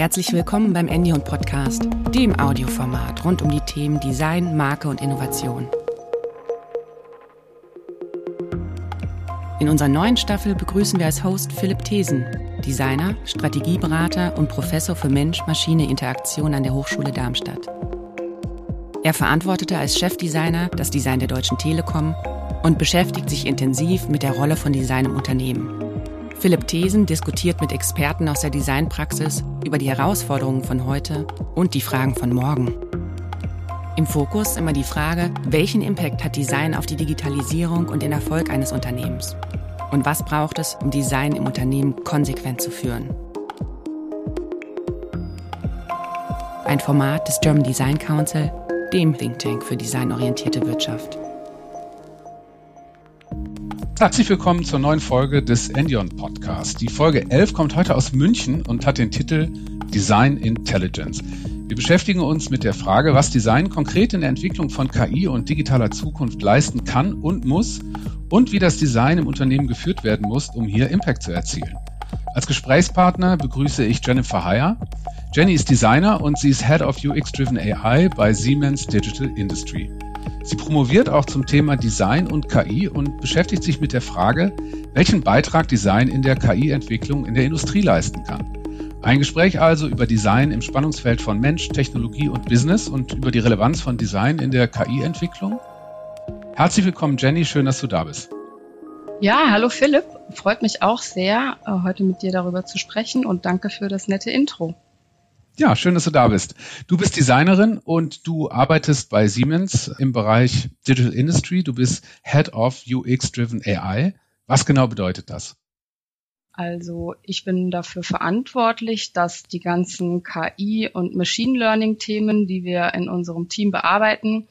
[0.00, 5.68] Herzlich willkommen beim Endion Podcast, dem Audioformat rund um die Themen Design, Marke und Innovation.
[9.58, 12.24] In unserer neuen Staffel begrüßen wir als Host Philipp Thesen,
[12.64, 17.66] Designer, Strategieberater und Professor für Mensch-Maschine-Interaktion an der Hochschule Darmstadt.
[19.04, 22.14] Er verantwortete als Chefdesigner das Design der Deutschen Telekom
[22.62, 25.89] und beschäftigt sich intensiv mit der Rolle von Design im Unternehmen.
[26.40, 31.82] Philipp Thesen diskutiert mit Experten aus der Designpraxis über die Herausforderungen von heute und die
[31.82, 32.74] Fragen von morgen.
[33.96, 38.48] Im Fokus immer die Frage, welchen Impact hat Design auf die Digitalisierung und den Erfolg
[38.48, 39.36] eines Unternehmens?
[39.90, 43.10] Und was braucht es, um Design im Unternehmen konsequent zu führen?
[46.64, 48.50] Ein Format des German Design Council,
[48.94, 51.18] dem Think Tank für designorientierte Wirtschaft.
[54.00, 56.80] Herzlich willkommen zur neuen Folge des Endion Podcast.
[56.80, 59.50] Die Folge 11 kommt heute aus München und hat den Titel
[59.92, 61.22] Design Intelligence.
[61.68, 65.50] Wir beschäftigen uns mit der Frage, was Design konkret in der Entwicklung von KI und
[65.50, 67.80] digitaler Zukunft leisten kann und muss
[68.30, 71.76] und wie das Design im Unternehmen geführt werden muss, um hier Impact zu erzielen.
[72.34, 74.78] Als Gesprächspartner begrüße ich Jennifer Heyer.
[75.34, 79.90] Jenny ist Designer und sie ist Head of UX Driven AI bei Siemens Digital Industry.
[80.50, 84.52] Sie promoviert auch zum Thema Design und KI und beschäftigt sich mit der Frage,
[84.94, 88.58] welchen Beitrag Design in der KI-Entwicklung in der Industrie leisten kann.
[89.00, 93.38] Ein Gespräch also über Design im Spannungsfeld von Mensch, Technologie und Business und über die
[93.38, 95.60] Relevanz von Design in der KI-Entwicklung.
[96.56, 98.30] Herzlich willkommen, Jenny, schön, dass du da bist.
[99.20, 103.46] Ja, hallo Philipp, freut mich auch sehr, äh, heute mit dir darüber zu sprechen und
[103.46, 104.74] danke für das nette Intro.
[105.56, 106.54] Ja, schön, dass du da bist.
[106.86, 111.62] Du bist Designerin und du arbeitest bei Siemens im Bereich Digital Industry.
[111.62, 114.14] Du bist Head of UX Driven AI.
[114.46, 115.56] Was genau bedeutet das?
[116.52, 122.92] Also ich bin dafür verantwortlich, dass die ganzen KI und Machine Learning Themen, die wir
[122.94, 124.48] in unserem Team bearbeiten,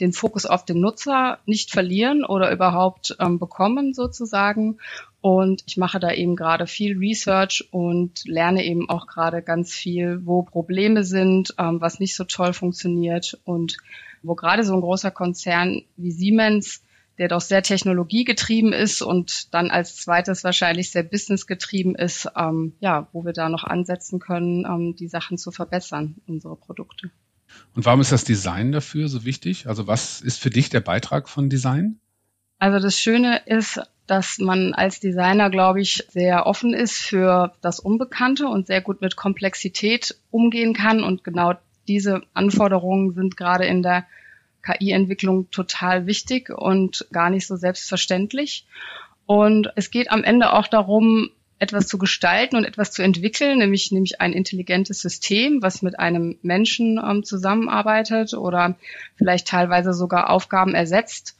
[0.00, 4.78] den Fokus auf den Nutzer nicht verlieren oder überhaupt ähm, bekommen sozusagen.
[5.20, 10.20] Und ich mache da eben gerade viel Research und lerne eben auch gerade ganz viel,
[10.24, 13.76] wo Probleme sind, ähm, was nicht so toll funktioniert und
[14.22, 16.82] wo gerade so ein großer Konzern wie Siemens
[17.18, 23.08] der doch sehr technologiegetrieben ist und dann als zweites wahrscheinlich sehr businessgetrieben ist, ähm, ja,
[23.12, 27.10] wo wir da noch ansetzen können, ähm, die Sachen zu verbessern, unsere Produkte.
[27.74, 29.66] Und warum ist das Design dafür so wichtig?
[29.66, 32.00] Also was ist für dich der Beitrag von Design?
[32.58, 37.80] Also das Schöne ist, dass man als Designer, glaube ich, sehr offen ist für das
[37.80, 41.02] Unbekannte und sehr gut mit Komplexität umgehen kann.
[41.02, 41.54] Und genau
[41.88, 44.06] diese Anforderungen sind gerade in der
[44.62, 48.66] KI-Entwicklung total wichtig und gar nicht so selbstverständlich.
[49.26, 53.90] Und es geht am Ende auch darum, etwas zu gestalten und etwas zu entwickeln, nämlich,
[53.90, 58.76] nämlich ein intelligentes System, was mit einem Menschen ähm, zusammenarbeitet oder
[59.16, 61.36] vielleicht teilweise sogar Aufgaben ersetzt.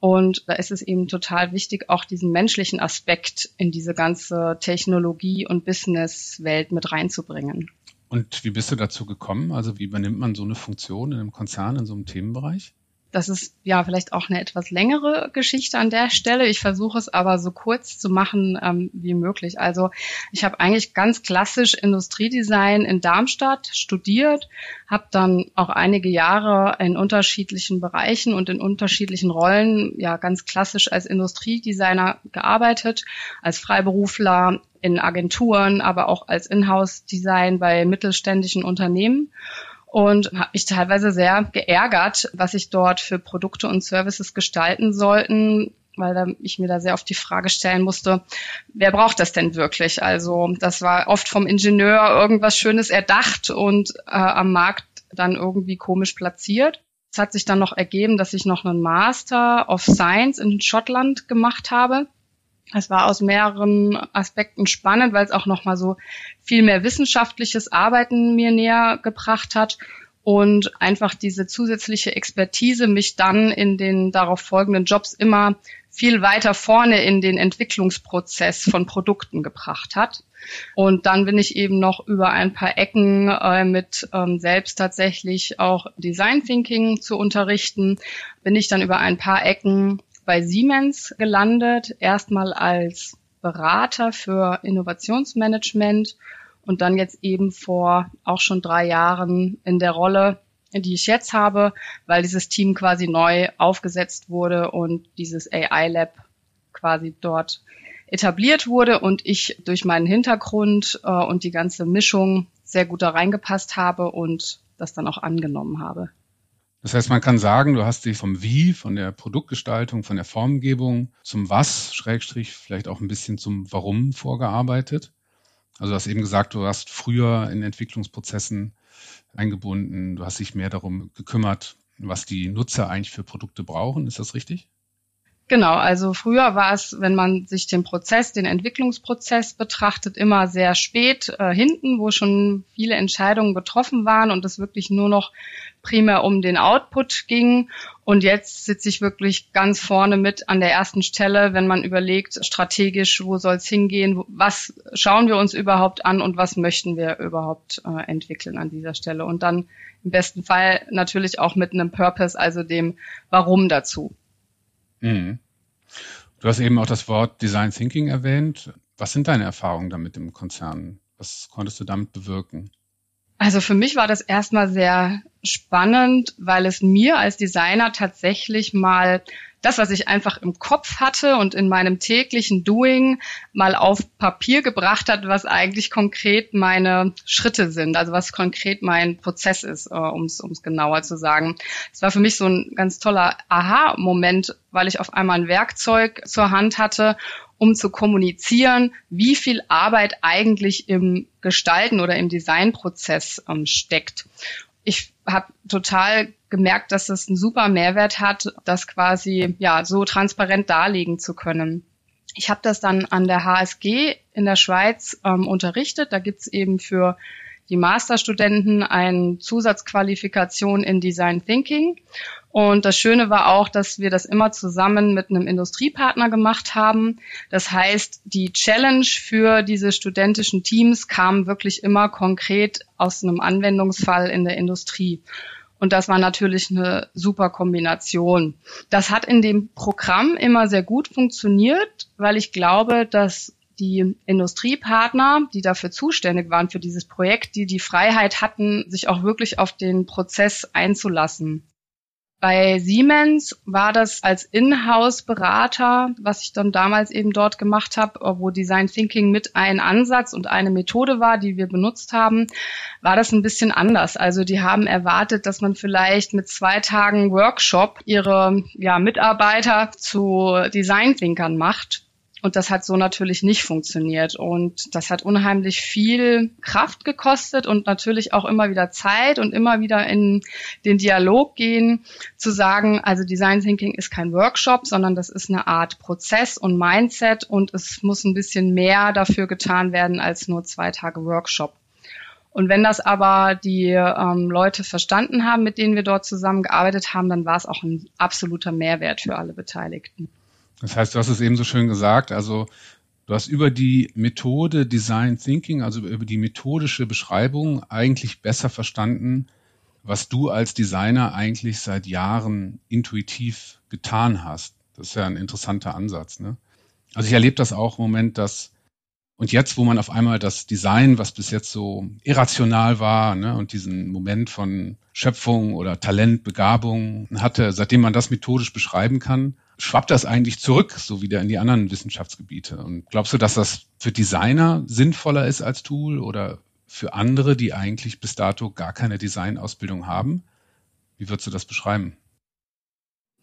[0.00, 5.46] Und da ist es eben total wichtig, auch diesen menschlichen Aspekt in diese ganze Technologie-
[5.46, 7.70] und Businesswelt mit reinzubringen.
[8.08, 9.52] Und wie bist du dazu gekommen?
[9.52, 12.74] Also wie übernimmt man so eine Funktion in einem Konzern, in so einem Themenbereich?
[13.12, 16.46] Das ist ja vielleicht auch eine etwas längere Geschichte an der Stelle.
[16.46, 19.58] Ich versuche es aber so kurz zu machen ähm, wie möglich.
[19.58, 19.90] Also
[20.30, 24.48] ich habe eigentlich ganz klassisch Industriedesign in Darmstadt studiert,
[24.86, 30.92] habe dann auch einige Jahre in unterschiedlichen Bereichen und in unterschiedlichen Rollen ja ganz klassisch
[30.92, 33.04] als Industriedesigner gearbeitet,
[33.42, 39.30] als Freiberufler in Agenturen, aber auch als Inhouse-Design bei mittelständischen Unternehmen
[39.90, 45.74] und habe mich teilweise sehr geärgert, was ich dort für Produkte und Services gestalten sollten,
[45.96, 48.22] weil ich mir da sehr oft die Frage stellen musste,
[48.72, 50.02] wer braucht das denn wirklich?
[50.02, 55.76] Also das war oft vom Ingenieur irgendwas Schönes erdacht und äh, am Markt dann irgendwie
[55.76, 56.82] komisch platziert.
[57.12, 61.26] Es hat sich dann noch ergeben, dass ich noch einen Master of Science in Schottland
[61.26, 62.06] gemacht habe
[62.74, 65.96] es war aus mehreren Aspekten spannend, weil es auch nochmal so
[66.42, 69.78] viel mehr wissenschaftliches Arbeiten mir näher gebracht hat
[70.22, 75.56] und einfach diese zusätzliche Expertise mich dann in den darauf folgenden Jobs immer
[75.90, 80.22] viel weiter vorne in den Entwicklungsprozess von Produkten gebracht hat.
[80.74, 85.58] Und dann bin ich eben noch über ein paar Ecken äh, mit ähm, selbst tatsächlich
[85.58, 87.98] auch Design Thinking zu unterrichten,
[88.42, 96.16] bin ich dann über ein paar Ecken bei Siemens gelandet, erstmal als Berater für Innovationsmanagement
[96.62, 100.38] und dann jetzt eben vor auch schon drei Jahren in der Rolle,
[100.72, 101.72] die ich jetzt habe,
[102.06, 106.14] weil dieses Team quasi neu aufgesetzt wurde und dieses AI Lab
[106.72, 107.64] quasi dort
[108.06, 113.10] etabliert wurde und ich durch meinen Hintergrund äh, und die ganze Mischung sehr gut da
[113.10, 116.10] reingepasst habe und das dann auch angenommen habe.
[116.82, 120.24] Das heißt, man kann sagen, du hast dich vom Wie, von der Produktgestaltung, von der
[120.24, 125.12] Formgebung zum Was, Schrägstrich, vielleicht auch ein bisschen zum Warum vorgearbeitet.
[125.78, 128.72] Also du hast eben gesagt, du hast früher in Entwicklungsprozessen
[129.34, 134.06] eingebunden, du hast dich mehr darum gekümmert, was die Nutzer eigentlich für Produkte brauchen.
[134.06, 134.68] Ist das richtig?
[135.50, 140.76] Genau, also früher war es, wenn man sich den Prozess, den Entwicklungsprozess betrachtet, immer sehr
[140.76, 145.32] spät äh, hinten, wo schon viele Entscheidungen getroffen waren und es wirklich nur noch
[145.82, 147.68] primär um den Output ging.
[148.04, 152.38] Und jetzt sitze ich wirklich ganz vorne mit an der ersten Stelle, wenn man überlegt,
[152.46, 157.18] strategisch, wo soll es hingehen, was schauen wir uns überhaupt an und was möchten wir
[157.18, 159.24] überhaupt äh, entwickeln an dieser Stelle.
[159.24, 159.68] Und dann
[160.04, 162.98] im besten Fall natürlich auch mit einem Purpose, also dem
[163.30, 164.14] Warum dazu.
[165.00, 165.38] Mhm.
[166.40, 168.72] Du hast eben auch das Wort Design Thinking erwähnt.
[168.96, 171.00] Was sind deine Erfahrungen damit im Konzern?
[171.18, 172.70] Was konntest du damit bewirken?
[173.40, 179.22] Also für mich war das erstmal sehr spannend, weil es mir als Designer tatsächlich mal
[179.62, 183.18] das, was ich einfach im Kopf hatte und in meinem täglichen Doing
[183.54, 189.16] mal auf Papier gebracht hat, was eigentlich konkret meine Schritte sind, also was konkret mein
[189.16, 191.56] Prozess ist, äh, um es genauer zu sagen.
[191.94, 196.20] Es war für mich so ein ganz toller Aha-Moment, weil ich auf einmal ein Werkzeug
[196.26, 197.16] zur Hand hatte
[197.60, 204.26] um zu kommunizieren, wie viel Arbeit eigentlich im Gestalten oder im Designprozess ähm, steckt
[204.84, 210.70] ich habe total gemerkt, dass es einen super Mehrwert hat, das quasi ja so transparent
[210.70, 211.84] darlegen zu können.
[212.34, 216.12] Ich habe das dann an der HSG in der Schweiz ähm, unterrichtet.
[216.12, 217.16] Da gibt's eben für
[217.70, 221.96] die Masterstudenten eine Zusatzqualifikation in Design Thinking.
[222.52, 227.20] Und das Schöne war auch, dass wir das immer zusammen mit einem Industriepartner gemacht haben.
[227.48, 234.28] Das heißt, die Challenge für diese studentischen Teams kam wirklich immer konkret aus einem Anwendungsfall
[234.28, 235.22] in der Industrie.
[235.78, 238.54] Und das war natürlich eine super Kombination.
[238.90, 245.48] Das hat in dem Programm immer sehr gut funktioniert, weil ich glaube, dass die Industriepartner,
[245.54, 249.72] die dafür zuständig waren für dieses Projekt, die die Freiheit hatten, sich auch wirklich auf
[249.72, 251.66] den Prozess einzulassen.
[252.40, 258.48] Bei Siemens war das als Inhouse-Berater, was ich dann damals eben dort gemacht habe, wo
[258.48, 262.46] Design Thinking mit ein Ansatz und eine Methode war, die wir benutzt haben,
[263.02, 264.16] war das ein bisschen anders.
[264.16, 270.56] Also die haben erwartet, dass man vielleicht mit zwei Tagen Workshop ihre ja, Mitarbeiter zu
[270.72, 272.06] Design Thinkern macht.
[272.42, 274.34] Und das hat so natürlich nicht funktioniert.
[274.34, 279.80] Und das hat unheimlich viel Kraft gekostet und natürlich auch immer wieder Zeit und immer
[279.80, 280.40] wieder in
[280.84, 282.04] den Dialog gehen,
[282.36, 286.78] zu sagen, also Design Thinking ist kein Workshop, sondern das ist eine Art Prozess und
[286.78, 291.74] Mindset und es muss ein bisschen mehr dafür getan werden als nur zwei Tage Workshop.
[292.52, 297.28] Und wenn das aber die ähm, Leute verstanden haben, mit denen wir dort zusammengearbeitet haben,
[297.28, 300.28] dann war es auch ein absoluter Mehrwert für alle Beteiligten.
[300.80, 302.66] Das heißt, du hast es eben so schön gesagt, also
[303.26, 309.46] du hast über die Methode Design Thinking, also über die methodische Beschreibung eigentlich besser verstanden,
[310.02, 314.74] was du als Designer eigentlich seit Jahren intuitiv getan hast.
[314.96, 316.40] Das ist ja ein interessanter Ansatz.
[316.40, 316.56] Ne?
[317.14, 318.72] Also ich erlebe das auch im Moment, dass
[319.40, 323.56] und jetzt, wo man auf einmal das Design, was bis jetzt so irrational war, ne,
[323.56, 329.54] und diesen Moment von Schöpfung oder Talent, Begabung hatte, seitdem man das methodisch beschreiben kann,
[329.80, 332.76] schwappt das eigentlich zurück, so wieder in die anderen Wissenschaftsgebiete.
[332.78, 337.72] Und glaubst du, dass das für Designer sinnvoller ist als Tool oder für andere, die
[337.72, 340.44] eigentlich bis dato gar keine Designausbildung haben?
[341.16, 342.16] Wie würdest du das beschreiben?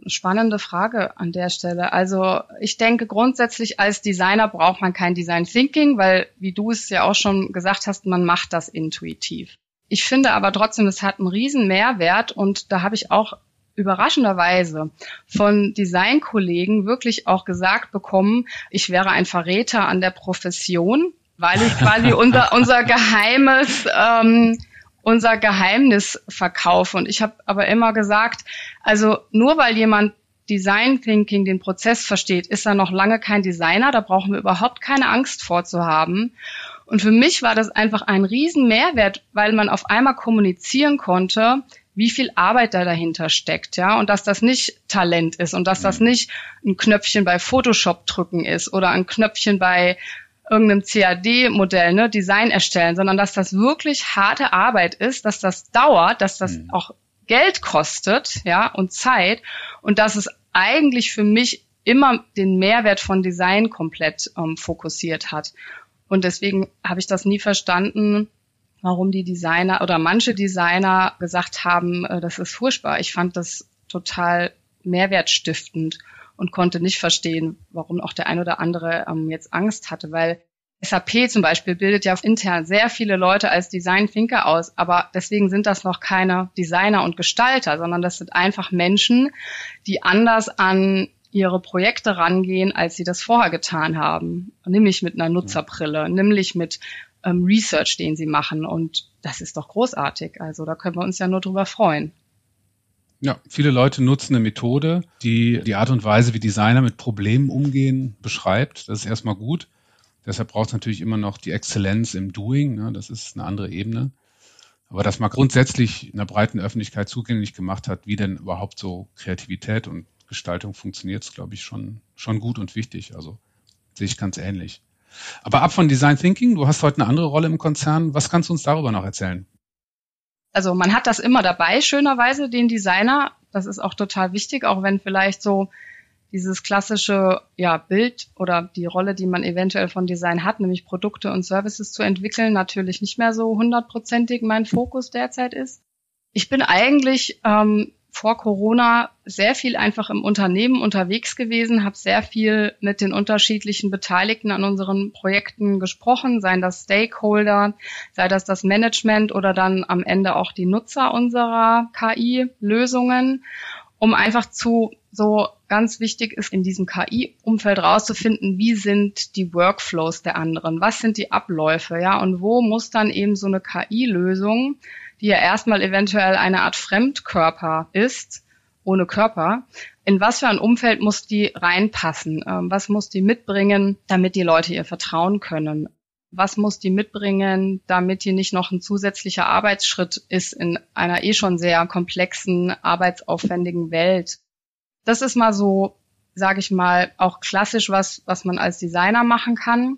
[0.06, 1.92] Spannende Frage an der Stelle.
[1.92, 6.90] Also ich denke grundsätzlich als Designer braucht man kein Design Thinking, weil wie du es
[6.90, 9.58] ja auch schon gesagt hast, man macht das intuitiv.
[9.90, 13.38] Ich finde aber trotzdem, es hat einen riesen Mehrwert und da habe ich auch
[13.78, 14.90] überraschenderweise
[15.28, 21.78] von Designkollegen wirklich auch gesagt bekommen, ich wäre ein Verräter an der Profession, weil ich
[21.78, 24.58] quasi unser, unser geheimes, ähm,
[25.04, 26.98] unser Geheimnis verkaufe.
[26.98, 28.44] Und ich habe aber immer gesagt,
[28.84, 30.14] also nur weil jemand
[30.50, 33.92] Design Thinking den Prozess versteht, ist er noch lange kein Designer.
[33.92, 36.34] Da brauchen wir überhaupt keine Angst vorzuhaben.
[36.86, 41.64] Und für mich war das einfach ein riesen Mehrwert, weil man auf einmal kommunizieren konnte,
[41.98, 45.82] wie viel Arbeit da dahinter steckt, ja, und dass das nicht Talent ist und dass
[45.82, 46.08] das mhm.
[46.08, 46.30] nicht
[46.64, 49.98] ein Knöpfchen bei Photoshop drücken ist oder ein Knöpfchen bei
[50.50, 56.22] irgendeinem CAD-Modell, ne, Design erstellen, sondern dass das wirklich harte Arbeit ist, dass das dauert,
[56.22, 56.70] dass das mhm.
[56.72, 56.92] auch
[57.26, 59.42] Geld kostet, ja, und Zeit
[59.82, 65.52] und dass es eigentlich für mich immer den Mehrwert von Design komplett ähm, fokussiert hat.
[66.08, 68.30] Und deswegen habe ich das nie verstanden,
[68.82, 73.00] warum die Designer oder manche Designer gesagt haben, äh, das ist furchtbar.
[73.00, 74.54] Ich fand das total
[74.84, 75.98] mehrwertstiftend
[76.36, 80.42] und konnte nicht verstehen, warum auch der ein oder andere ähm, jetzt Angst hatte, weil
[80.82, 85.50] SAP zum Beispiel bildet ja intern sehr viele Leute als Design Thinker aus, aber deswegen
[85.50, 89.32] sind das noch keine Designer und Gestalter, sondern das sind einfach Menschen,
[89.88, 94.54] die anders an ihre Projekte rangehen, als sie das vorher getan haben.
[94.66, 96.80] Nämlich mit einer Nutzerbrille, nämlich mit
[97.28, 98.66] ähm, Research, den sie machen.
[98.66, 100.42] Und das ist doch großartig.
[100.42, 102.12] Also da können wir uns ja nur drüber freuen.
[103.20, 107.50] Ja, viele Leute nutzen eine Methode, die die Art und Weise, wie Designer mit Problemen
[107.50, 108.90] umgehen, beschreibt.
[108.90, 109.68] Das ist erstmal gut.
[110.26, 112.76] Deshalb braucht es natürlich immer noch die Exzellenz im Doing.
[112.76, 112.92] Ne?
[112.94, 114.12] Das ist eine andere Ebene.
[114.90, 119.08] Aber dass man grundsätzlich in der breiten Öffentlichkeit zugänglich gemacht hat, wie denn überhaupt so
[119.16, 123.16] Kreativität und Gestaltung funktioniert, ist, glaube ich, schon, schon gut und wichtig.
[123.16, 123.38] Also
[123.94, 124.82] sehe ich ganz ähnlich.
[125.44, 128.14] Aber ab von Design Thinking, du hast heute eine andere Rolle im Konzern.
[128.14, 129.48] Was kannst du uns darüber noch erzählen?
[130.58, 133.34] also man hat das immer dabei, schönerweise, den Designer.
[133.52, 135.70] Das ist auch total wichtig, auch wenn vielleicht so
[136.32, 141.32] dieses klassische ja, Bild oder die Rolle, die man eventuell von Design hat, nämlich Produkte
[141.32, 145.84] und Services zu entwickeln, natürlich nicht mehr so hundertprozentig mein Fokus derzeit ist.
[146.34, 152.24] Ich bin eigentlich ähm, vor Corona sehr viel einfach im Unternehmen unterwegs gewesen, habe sehr
[152.24, 157.76] viel mit den unterschiedlichen Beteiligten an unseren Projekten gesprochen, seien das Stakeholder,
[158.14, 163.44] sei das das Management oder dann am Ende auch die Nutzer unserer KI-Lösungen,
[164.00, 170.24] um einfach zu so ganz wichtig ist in diesem KI-Umfeld rauszufinden, wie sind die Workflows
[170.24, 174.78] der anderen, was sind die Abläufe, ja, und wo muss dann eben so eine KI-Lösung
[175.22, 178.44] die ja erstmal eventuell eine Art Fremdkörper ist,
[178.84, 179.64] ohne Körper.
[180.06, 182.44] In was für ein Umfeld muss die reinpassen?
[182.48, 185.90] Ähm, was muss die mitbringen, damit die Leute ihr vertrauen können?
[186.32, 191.34] Was muss die mitbringen, damit die nicht noch ein zusätzlicher Arbeitsschritt ist in einer eh
[191.34, 194.40] schon sehr komplexen, arbeitsaufwendigen Welt?
[195.04, 195.98] Das ist mal so,
[196.36, 199.98] sage ich mal, auch klassisch was, was man als Designer machen kann.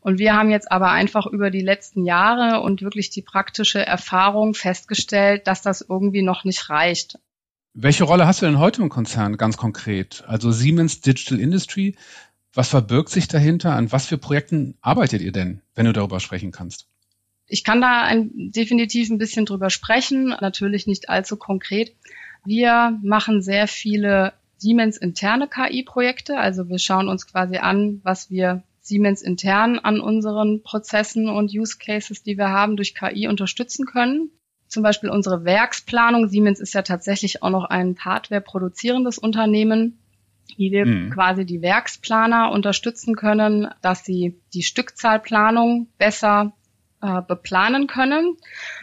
[0.00, 4.54] Und wir haben jetzt aber einfach über die letzten Jahre und wirklich die praktische Erfahrung
[4.54, 7.18] festgestellt, dass das irgendwie noch nicht reicht.
[7.74, 10.24] Welche Rolle hast du denn heute im Konzern ganz konkret?
[10.26, 11.96] Also Siemens Digital Industry,
[12.54, 13.74] was verbirgt sich dahinter?
[13.74, 16.86] An was für Projekten arbeitet ihr denn, wenn du darüber sprechen kannst?
[17.46, 21.94] Ich kann da ein, definitiv ein bisschen drüber sprechen, natürlich nicht allzu konkret.
[22.44, 26.36] Wir machen sehr viele Siemens interne KI-Projekte.
[26.36, 31.76] Also wir schauen uns quasi an, was wir Siemens intern an unseren Prozessen und Use
[31.78, 34.30] Cases, die wir haben, durch KI unterstützen können.
[34.66, 36.28] Zum Beispiel unsere Werksplanung.
[36.28, 39.98] Siemens ist ja tatsächlich auch noch ein Hardware-produzierendes Unternehmen,
[40.56, 41.10] wie wir mhm.
[41.10, 46.52] quasi die Werksplaner unterstützen können, dass sie die Stückzahlplanung besser
[47.02, 48.36] äh, beplanen können.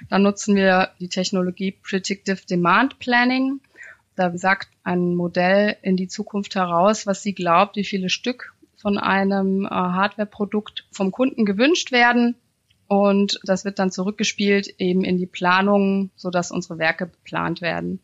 [0.10, 3.60] Dann nutzen wir die Technologie Predictive Demand Planning.
[4.16, 8.98] Da sagt ein Modell in die Zukunft heraus, was sie glaubt, wie viele Stück von
[8.98, 12.36] einem äh, Hardware-Produkt vom Kunden gewünscht werden.
[12.88, 18.00] Und das wird dann zurückgespielt eben in die Planung, so dass unsere Werke geplant werden.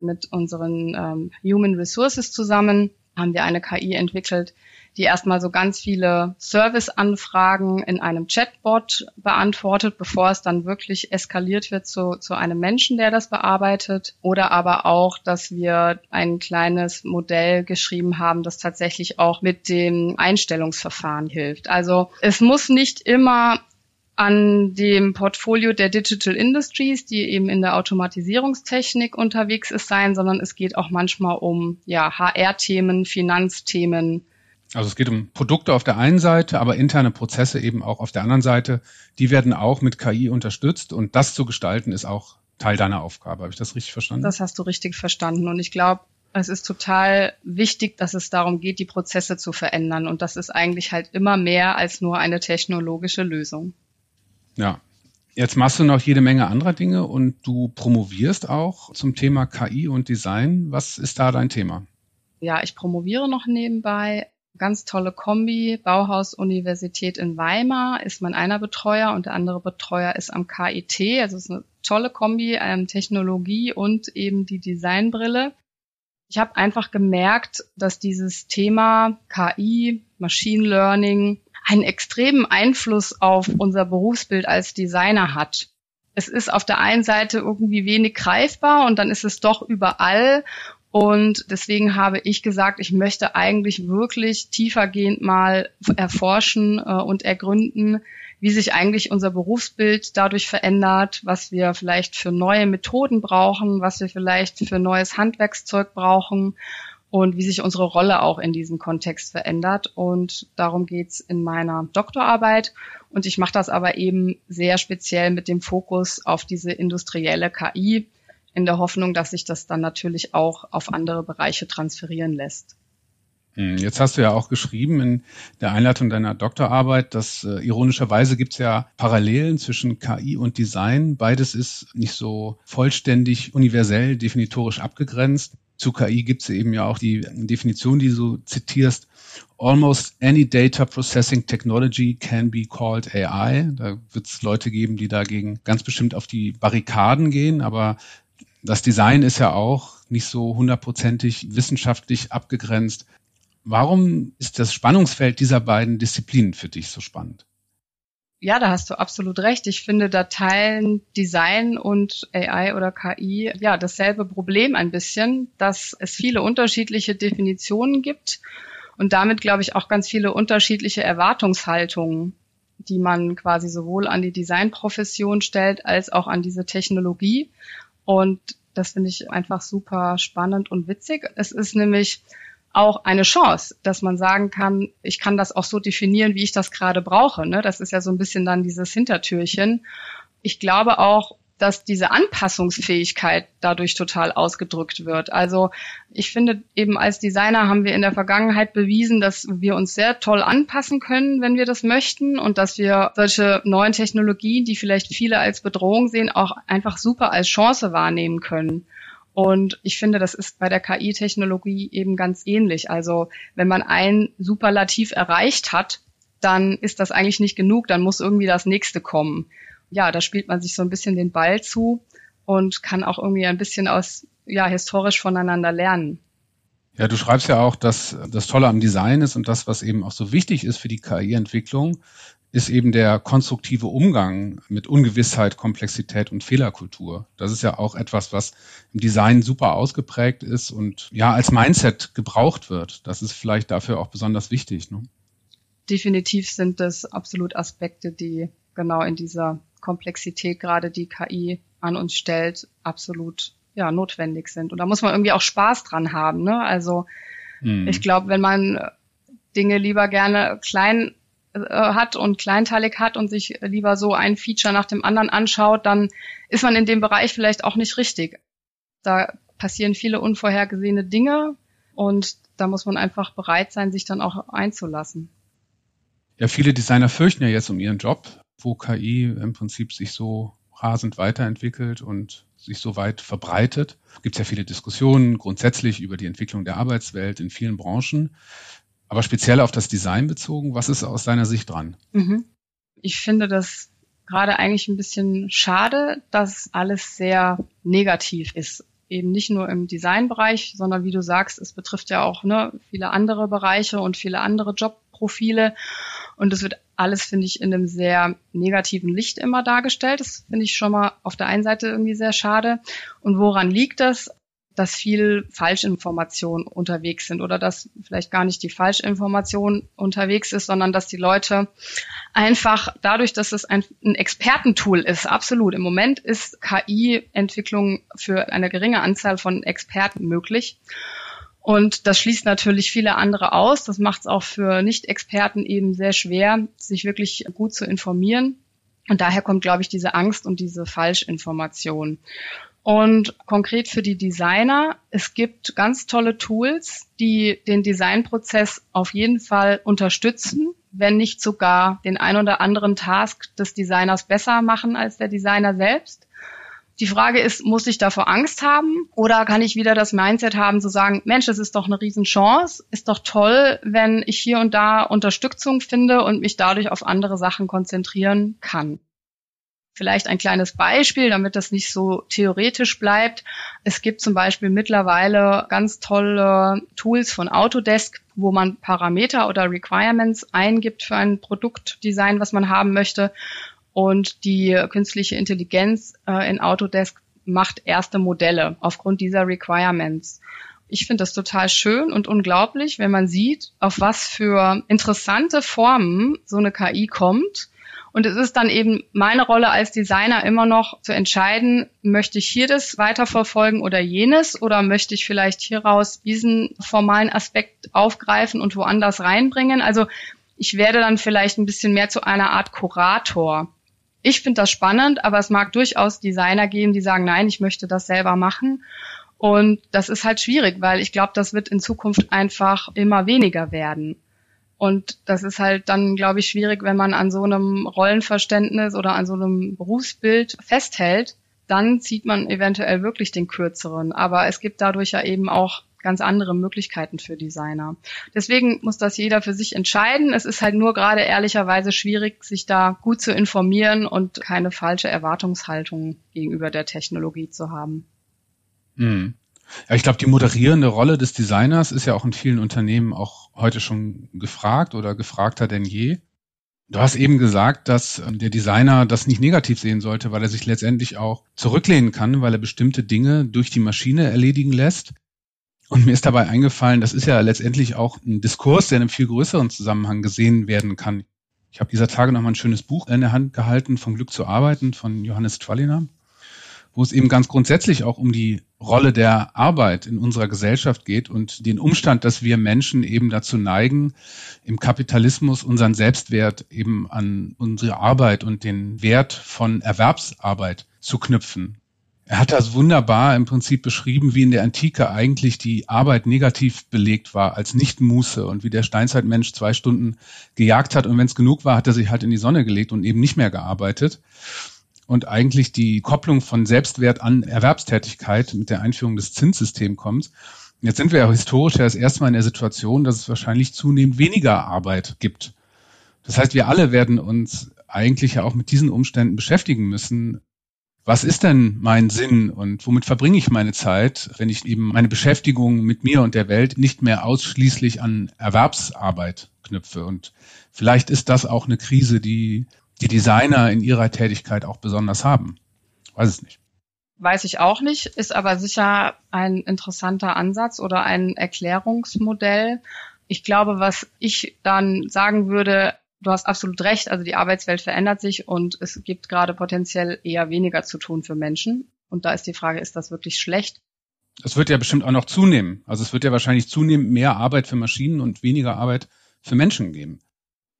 [0.00, 4.54] Mit unseren ähm, Human Resources zusammen haben wir eine KI entwickelt,
[4.96, 11.70] die erstmal so ganz viele Serviceanfragen in einem Chatbot beantwortet, bevor es dann wirklich eskaliert
[11.70, 14.14] wird zu, zu einem Menschen, der das bearbeitet.
[14.22, 20.14] Oder aber auch, dass wir ein kleines Modell geschrieben haben, das tatsächlich auch mit dem
[20.16, 21.68] Einstellungsverfahren hilft.
[21.68, 23.60] Also es muss nicht immer
[24.16, 30.38] an dem Portfolio der Digital Industries, die eben in der Automatisierungstechnik unterwegs ist, sein, sondern
[30.40, 34.24] es geht auch manchmal um ja, HR-Themen, Finanzthemen,
[34.74, 38.12] also es geht um Produkte auf der einen Seite, aber interne Prozesse eben auch auf
[38.12, 38.80] der anderen Seite.
[39.18, 43.44] Die werden auch mit KI unterstützt und das zu gestalten ist auch Teil deiner Aufgabe.
[43.44, 44.24] Habe ich das richtig verstanden?
[44.24, 46.02] Das hast du richtig verstanden und ich glaube,
[46.32, 50.50] es ist total wichtig, dass es darum geht, die Prozesse zu verändern und das ist
[50.50, 53.74] eigentlich halt immer mehr als nur eine technologische Lösung.
[54.56, 54.80] Ja.
[55.36, 59.88] Jetzt machst du noch jede Menge anderer Dinge und du promovierst auch zum Thema KI
[59.88, 60.66] und Design.
[60.70, 61.86] Was ist da dein Thema?
[62.38, 64.28] Ja, ich promoviere noch nebenbei
[64.58, 65.78] ganz tolle Kombi.
[65.82, 71.20] Bauhaus-Universität in Weimar ist mein einer Betreuer und der andere Betreuer ist am KIT.
[71.20, 75.52] Also es ist eine tolle Kombi, ähm, Technologie und eben die Designbrille.
[76.28, 83.84] Ich habe einfach gemerkt, dass dieses Thema KI, Machine Learning einen extremen Einfluss auf unser
[83.84, 85.68] Berufsbild als Designer hat.
[86.14, 90.44] Es ist auf der einen Seite irgendwie wenig greifbar und dann ist es doch überall
[90.94, 98.00] und deswegen habe ich gesagt, ich möchte eigentlich wirklich tiefergehend mal erforschen äh, und ergründen,
[98.38, 103.98] wie sich eigentlich unser Berufsbild dadurch verändert, was wir vielleicht für neue Methoden brauchen, was
[103.98, 106.54] wir vielleicht für neues Handwerkszeug brauchen
[107.10, 109.90] und wie sich unsere Rolle auch in diesem Kontext verändert.
[109.96, 112.72] Und darum geht's in meiner Doktorarbeit.
[113.10, 118.06] Und ich mache das aber eben sehr speziell mit dem Fokus auf diese industrielle KI,
[118.54, 122.76] in der Hoffnung, dass sich das dann natürlich auch auf andere Bereiche transferieren lässt.
[123.54, 125.22] Hm, jetzt hast du ja auch geschrieben in
[125.60, 131.16] der Einleitung deiner Doktorarbeit, dass äh, ironischerweise gibt es ja Parallelen zwischen KI und Design.
[131.16, 135.54] Beides ist nicht so vollständig universell definitorisch abgegrenzt.
[135.76, 139.08] Zu KI gibt es eben ja auch die Definition, die du zitierst.
[139.58, 143.70] Almost any data processing technology can be called AI.
[143.72, 147.96] Da wird es Leute geben, die dagegen ganz bestimmt auf die Barrikaden gehen, aber
[148.64, 153.06] das Design ist ja auch nicht so hundertprozentig wissenschaftlich abgegrenzt.
[153.62, 157.46] Warum ist das Spannungsfeld dieser beiden Disziplinen für dich so spannend?
[158.40, 159.66] Ja, da hast du absolut recht.
[159.66, 165.96] Ich finde, da teilen Design und AI oder KI ja dasselbe Problem ein bisschen, dass
[165.98, 168.40] es viele unterschiedliche Definitionen gibt
[168.98, 172.34] und damit, glaube ich, auch ganz viele unterschiedliche Erwartungshaltungen,
[172.78, 177.50] die man quasi sowohl an die Designprofession stellt als auch an diese Technologie.
[178.04, 178.40] Und
[178.74, 181.30] das finde ich einfach super spannend und witzig.
[181.36, 182.22] Es ist nämlich
[182.72, 186.52] auch eine Chance, dass man sagen kann, ich kann das auch so definieren, wie ich
[186.52, 187.46] das gerade brauche.
[187.46, 187.62] Ne?
[187.62, 189.86] Das ist ja so ein bisschen dann dieses Hintertürchen.
[190.42, 195.32] Ich glaube auch, dass diese Anpassungsfähigkeit dadurch total ausgedrückt wird.
[195.32, 195.70] Also
[196.12, 200.20] ich finde eben als Designer haben wir in der Vergangenheit bewiesen, dass wir uns sehr
[200.20, 205.06] toll anpassen können, wenn wir das möchten und dass wir solche neuen Technologien, die vielleicht
[205.14, 208.84] viele als Bedrohung sehen, auch einfach super als Chance wahrnehmen können.
[209.32, 212.90] Und ich finde, das ist bei der KI-Technologie eben ganz ähnlich.
[212.90, 216.00] Also wenn man ein Superlativ erreicht hat,
[216.42, 219.46] dann ist das eigentlich nicht genug, dann muss irgendwie das nächste kommen.
[219.90, 222.04] Ja, da spielt man sich so ein bisschen den Ball zu
[222.44, 226.18] und kann auch irgendwie ein bisschen aus, ja, historisch voneinander lernen.
[226.96, 230.04] Ja, du schreibst ja auch, dass das Tolle am Design ist und das, was eben
[230.04, 231.98] auch so wichtig ist für die KI-Entwicklung,
[232.52, 237.26] ist eben der konstruktive Umgang mit Ungewissheit, Komplexität und Fehlerkultur.
[237.36, 238.52] Das ist ja auch etwas, was
[238.92, 243.04] im Design super ausgeprägt ist und ja als Mindset gebraucht wird.
[243.08, 244.92] Das ist vielleicht dafür auch besonders wichtig.
[244.92, 245.02] Ne?
[245.90, 252.14] Definitiv sind das absolut Aspekte, die genau in dieser Komplexität gerade die KI an uns
[252.14, 254.72] stellt, absolut ja notwendig sind.
[254.72, 256.42] Und da muss man irgendwie auch Spaß dran haben.
[256.42, 256.60] Ne?
[256.60, 257.06] Also
[257.60, 257.86] hm.
[257.88, 258.78] ich glaube, wenn man
[259.56, 261.14] Dinge lieber gerne klein
[261.52, 265.86] äh, hat und kleinteilig hat und sich lieber so ein Feature nach dem anderen anschaut,
[265.86, 266.08] dann
[266.48, 268.40] ist man in dem Bereich vielleicht auch nicht richtig.
[269.02, 271.56] Da passieren viele unvorhergesehene Dinge
[271.94, 275.28] und da muss man einfach bereit sein, sich dann auch einzulassen.
[276.38, 278.26] Ja, viele Designer fürchten ja jetzt um ihren Job,
[278.58, 283.98] wo KI im Prinzip sich so rasend weiterentwickelt und sich so weit verbreitet.
[284.22, 288.34] Gibt es ja viele Diskussionen grundsätzlich über die Entwicklung der Arbeitswelt in vielen Branchen.
[289.08, 291.96] Aber speziell auf das Design bezogen, was ist aus deiner Sicht dran?
[292.12, 292.44] Mhm.
[293.00, 293.90] Ich finde das
[294.26, 298.84] gerade eigentlich ein bisschen schade, dass alles sehr negativ ist.
[299.10, 303.10] Eben nicht nur im Designbereich, sondern wie du sagst, es betrifft ja auch ne, viele
[303.10, 305.74] andere Bereiche und viele andere Jobprofile.
[306.36, 310.20] Und es wird alles, finde ich, in einem sehr negativen Licht immer dargestellt.
[310.20, 312.80] Das finde ich schon mal auf der einen Seite irgendwie sehr schade.
[313.20, 314.30] Und woran liegt das?
[314.74, 320.92] dass viel Falschinformation unterwegs sind oder dass vielleicht gar nicht die Falschinformation unterwegs ist, sondern
[320.92, 321.68] dass die Leute
[322.32, 325.74] einfach dadurch, dass es ein, ein Expertentool ist, absolut.
[325.74, 330.78] Im Moment ist KI-Entwicklung für eine geringe Anzahl von Experten möglich.
[331.64, 333.84] Und das schließt natürlich viele andere aus.
[333.84, 338.56] Das macht es auch für Nicht-Experten eben sehr schwer, sich wirklich gut zu informieren.
[339.08, 342.18] Und daher kommt, glaube ich, diese Angst und diese Falschinformation.
[342.82, 349.40] Und konkret für die Designer, es gibt ganz tolle Tools, die den Designprozess auf jeden
[349.40, 355.16] Fall unterstützen, wenn nicht sogar den ein oder anderen Task des Designers besser machen als
[355.16, 356.26] der Designer selbst.
[357.00, 360.80] Die Frage ist, muss ich davor Angst haben oder kann ich wieder das Mindset haben
[360.80, 364.74] zu sagen, Mensch, das ist doch eine Riesenchance, ist doch toll, wenn ich hier und
[364.74, 369.00] da Unterstützung finde und mich dadurch auf andere Sachen konzentrieren kann.
[369.96, 373.44] Vielleicht ein kleines Beispiel, damit das nicht so theoretisch bleibt.
[373.84, 380.52] Es gibt zum Beispiel mittlerweile ganz tolle Tools von Autodesk, wo man Parameter oder Requirements
[380.52, 383.32] eingibt für ein Produktdesign, was man haben möchte.
[383.94, 390.40] Und die künstliche Intelligenz äh, in Autodesk macht erste Modelle aufgrund dieser Requirements.
[390.88, 396.36] Ich finde das total schön und unglaublich, wenn man sieht, auf was für interessante Formen
[396.44, 397.68] so eine KI kommt
[398.14, 402.46] Und es ist dann eben meine Rolle als Designer immer noch zu entscheiden, möchte ich
[402.46, 408.76] hier das weiterverfolgen oder jenes oder möchte ich vielleicht hieraus diesen formalen Aspekt aufgreifen und
[408.76, 409.82] woanders reinbringen.
[409.82, 410.06] Also
[410.56, 413.68] ich werde dann vielleicht ein bisschen mehr zu einer Art Kurator.
[414.26, 417.86] Ich finde das spannend, aber es mag durchaus Designer geben, die sagen, nein, ich möchte
[417.86, 418.82] das selber machen.
[419.36, 423.70] Und das ist halt schwierig, weil ich glaube, das wird in Zukunft einfach immer weniger
[423.70, 424.16] werden.
[424.78, 429.14] Und das ist halt dann, glaube ich, schwierig, wenn man an so einem Rollenverständnis oder
[429.14, 431.36] an so einem Berufsbild festhält.
[431.66, 434.12] Dann zieht man eventuell wirklich den kürzeren.
[434.12, 437.96] Aber es gibt dadurch ja eben auch ganz andere Möglichkeiten für Designer.
[438.34, 440.32] Deswegen muss das jeder für sich entscheiden.
[440.32, 445.08] Es ist halt nur gerade ehrlicherweise schwierig, sich da gut zu informieren und keine falsche
[445.08, 448.06] Erwartungshaltung gegenüber der Technologie zu haben.
[448.94, 449.34] Mhm.
[449.88, 453.50] Ja, ich glaube, die moderierende Rolle des Designers ist ja auch in vielen Unternehmen auch
[453.54, 456.18] heute schon gefragt oder gefragter denn je.
[456.88, 460.50] Du hast eben gesagt, dass ähm, der Designer das nicht negativ sehen sollte, weil er
[460.50, 465.14] sich letztendlich auch zurücklehnen kann, weil er bestimmte Dinge durch die Maschine erledigen lässt.
[465.94, 469.10] Und mir ist dabei eingefallen, das ist ja letztendlich auch ein Diskurs, der in einem
[469.10, 471.22] viel größeren Zusammenhang gesehen werden kann.
[471.70, 474.32] Ich habe dieser Tage noch mal ein schönes Buch in der Hand gehalten, Vom Glück
[474.32, 476.04] zu arbeiten, von Johannes Twalliner,
[476.94, 481.30] wo es eben ganz grundsätzlich auch um die Rolle der Arbeit in unserer Gesellschaft geht
[481.30, 484.14] und den Umstand, dass wir Menschen eben dazu neigen,
[484.64, 491.76] im Kapitalismus unseren Selbstwert eben an unsere Arbeit und den Wert von Erwerbsarbeit zu knüpfen.
[492.26, 496.86] Er hat das wunderbar im Prinzip beschrieben, wie in der Antike eigentlich die Arbeit negativ
[496.86, 500.16] belegt war als Nicht-Muße und wie der Steinzeitmensch zwei Stunden
[500.54, 502.92] gejagt hat und wenn es genug war, hat er sich halt in die Sonne gelegt
[502.92, 504.22] und eben nicht mehr gearbeitet.
[505.06, 510.30] Und eigentlich die Kopplung von Selbstwert an Erwerbstätigkeit mit der Einführung des Zinssystems kommt.
[510.80, 513.74] Jetzt sind wir ja historisch ja das erste Mal in der Situation, dass es wahrscheinlich
[513.74, 515.52] zunehmend weniger Arbeit gibt.
[516.22, 520.40] Das heißt, wir alle werden uns eigentlich ja auch mit diesen Umständen beschäftigen müssen,
[521.04, 525.08] was ist denn mein Sinn und womit verbringe ich meine Zeit, wenn ich eben meine
[525.08, 530.04] Beschäftigung mit mir und der Welt nicht mehr ausschließlich an Erwerbsarbeit knüpfe.
[530.06, 530.32] Und
[530.72, 532.66] vielleicht ist das auch eine Krise, die
[533.00, 535.56] die Designer in ihrer Tätigkeit auch besonders haben.
[536.14, 536.58] Weiß es nicht.
[537.18, 542.80] Weiß ich auch nicht, ist aber sicher ein interessanter Ansatz oder ein Erklärungsmodell.
[543.28, 547.10] Ich glaube, was ich dann sagen würde, du hast absolut recht.
[547.10, 551.34] Also die Arbeitswelt verändert sich und es gibt gerade potenziell eher weniger zu tun für
[551.34, 551.92] Menschen.
[552.08, 553.80] Und da ist die Frage, ist das wirklich schlecht?
[554.42, 555.84] Es wird ja bestimmt auch noch zunehmen.
[555.86, 559.08] Also es wird ja wahrscheinlich zunehmend mehr Arbeit für Maschinen und weniger Arbeit
[559.42, 560.20] für Menschen geben.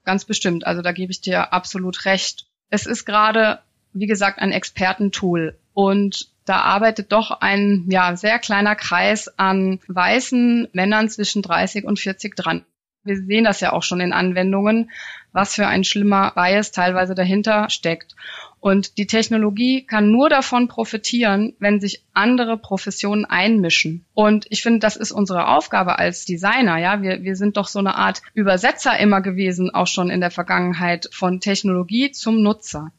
[0.04, 0.66] Ganz bestimmt.
[0.66, 2.46] Also da gebe ich dir absolut recht.
[2.68, 3.60] Es ist gerade,
[3.92, 10.68] wie gesagt, ein Expertentool und da arbeitet doch ein ja, sehr kleiner Kreis an weißen
[10.72, 12.66] Männern zwischen 30 und 40 dran.
[13.04, 14.90] Wir sehen das ja auch schon in Anwendungen,
[15.32, 18.14] was für ein schlimmer Bias teilweise dahinter steckt.
[18.60, 24.06] Und die Technologie kann nur davon profitieren, wenn sich andere Professionen einmischen.
[24.14, 26.78] Und ich finde, das ist unsere Aufgabe als Designer.
[26.78, 30.30] Ja, wir, wir sind doch so eine Art Übersetzer immer gewesen, auch schon in der
[30.30, 32.90] Vergangenheit von Technologie zum Nutzer.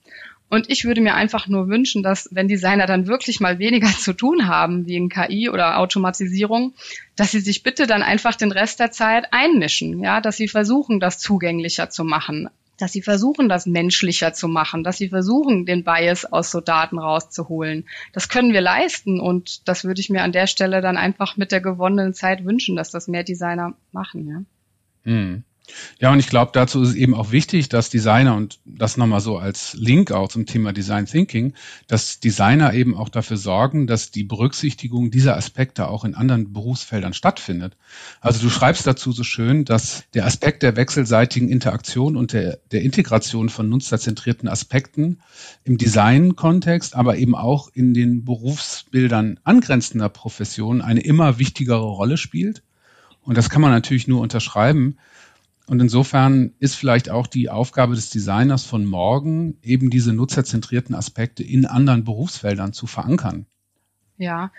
[0.49, 4.13] Und ich würde mir einfach nur wünschen, dass wenn Designer dann wirklich mal weniger zu
[4.13, 6.73] tun haben wegen KI oder Automatisierung,
[7.15, 10.99] dass sie sich bitte dann einfach den Rest der Zeit einmischen, ja, dass sie versuchen,
[10.99, 15.83] das zugänglicher zu machen, dass sie versuchen, das menschlicher zu machen, dass sie versuchen, den
[15.83, 17.87] Bias aus so Daten rauszuholen.
[18.13, 21.51] Das können wir leisten und das würde ich mir an der Stelle dann einfach mit
[21.51, 25.11] der gewonnenen Zeit wünschen, dass das mehr Designer machen, ja.
[25.11, 25.43] Hm.
[25.99, 29.21] Ja, und ich glaube, dazu ist es eben auch wichtig, dass Designer, und das nochmal
[29.21, 31.53] so als Link auch zum Thema Design Thinking,
[31.87, 37.13] dass Designer eben auch dafür sorgen, dass die Berücksichtigung dieser Aspekte auch in anderen Berufsfeldern
[37.13, 37.75] stattfindet.
[38.21, 42.81] Also du schreibst dazu so schön, dass der Aspekt der wechselseitigen Interaktion und der, der
[42.81, 45.19] Integration von nutzerzentrierten Aspekten
[45.63, 52.63] im Design-Kontext, aber eben auch in den Berufsbildern angrenzender Professionen eine immer wichtigere Rolle spielt.
[53.21, 54.97] Und das kann man natürlich nur unterschreiben,
[55.67, 61.43] und insofern ist vielleicht auch die Aufgabe des Designers von morgen, eben diese nutzerzentrierten Aspekte
[61.43, 63.47] in anderen Berufsfeldern zu verankern.
[64.17, 64.51] Ja,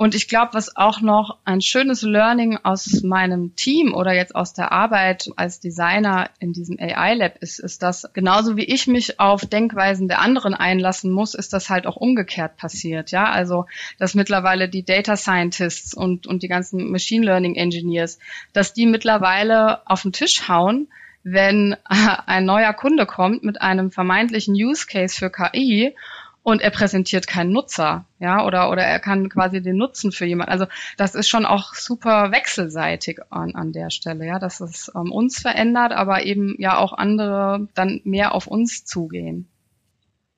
[0.00, 4.54] und ich glaube, was auch noch ein schönes Learning aus meinem Team oder jetzt aus
[4.54, 9.20] der Arbeit als Designer in diesem AI Lab ist, ist, dass genauso wie ich mich
[9.20, 13.10] auf Denkweisen der anderen einlassen muss, ist das halt auch umgekehrt passiert.
[13.10, 13.66] Ja, also,
[13.98, 18.18] dass mittlerweile die Data Scientists und, und die ganzen Machine Learning Engineers,
[18.54, 20.88] dass die mittlerweile auf den Tisch hauen,
[21.24, 25.94] wenn ein neuer Kunde kommt mit einem vermeintlichen Use Case für KI
[26.42, 30.52] und er präsentiert keinen Nutzer, ja, oder, oder er kann quasi den Nutzen für jemanden.
[30.52, 35.12] Also das ist schon auch super wechselseitig an, an der Stelle, ja, dass es ähm,
[35.12, 39.48] uns verändert, aber eben ja auch andere dann mehr auf uns zugehen.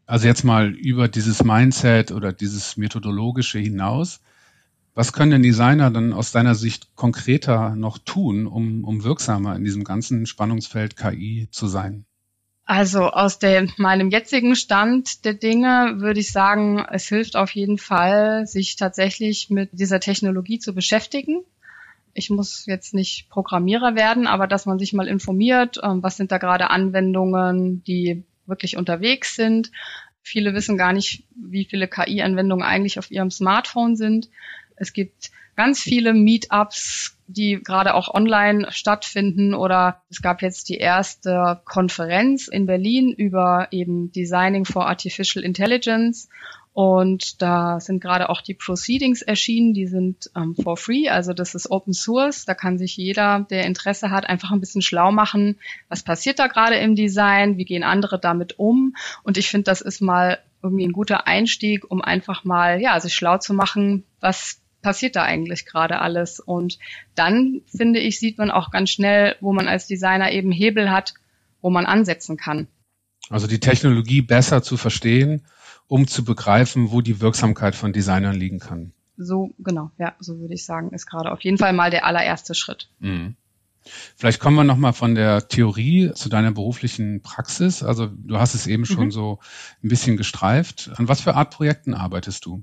[0.07, 4.21] Also jetzt mal über dieses Mindset oder dieses methodologische hinaus.
[4.95, 9.65] Was können denn Designer dann aus deiner Sicht konkreter noch tun, um, um wirksamer in
[9.65, 12.05] diesem ganzen Spannungsfeld KI zu sein?
[12.65, 17.77] Also aus der, meinem jetzigen Stand der Dinge würde ich sagen, es hilft auf jeden
[17.77, 21.45] Fall, sich tatsächlich mit dieser Technologie zu beschäftigen.
[22.15, 26.31] Ich muss jetzt nicht Programmierer werden, aber dass man sich mal informiert, ähm, was sind
[26.31, 29.73] da gerade Anwendungen, die wirklich unterwegs sind.
[30.23, 34.29] Viele wissen gar nicht, wie viele KI-Anwendungen eigentlich auf ihrem Smartphone sind.
[34.77, 35.31] Es gibt
[35.63, 39.55] ganz viele Meetups, die gerade auch online stattfinden.
[39.55, 46.29] Oder es gab jetzt die erste Konferenz in Berlin über eben Designing for Artificial Intelligence.
[46.73, 51.55] Und da sind gerade auch die Proceedings erschienen, die sind ähm, for free, also das
[51.55, 52.45] ist Open Source.
[52.45, 56.49] Da kann sich jeder, der Interesse hat, einfach ein bisschen schlau machen, was passiert da
[56.49, 58.97] gerade im Design, wie gehen andere damit um.
[59.23, 63.15] Und ich finde, das ist mal irgendwie ein guter Einstieg, um einfach mal, ja, sich
[63.15, 66.41] schlau zu machen, was passiert da eigentlich gerade alles.
[66.41, 66.79] Und
[67.15, 71.15] dann, finde ich, sieht man auch ganz schnell, wo man als Designer eben Hebel hat,
[71.61, 72.69] wo man ansetzen kann.
[73.31, 75.43] Also die Technologie besser zu verstehen,
[75.87, 78.93] um zu begreifen, wo die Wirksamkeit von Designern liegen kann.
[79.17, 82.55] So, genau, ja, so würde ich sagen, ist gerade auf jeden Fall mal der allererste
[82.55, 82.89] Schritt.
[82.99, 83.37] Mhm.
[84.17, 87.83] Vielleicht kommen wir nochmal von der Theorie zu deiner beruflichen Praxis.
[87.83, 88.87] Also du hast es eben mhm.
[88.87, 89.41] schon so
[89.83, 90.91] ein bisschen gestreift.
[90.97, 92.63] An was für Art Projekten arbeitest du?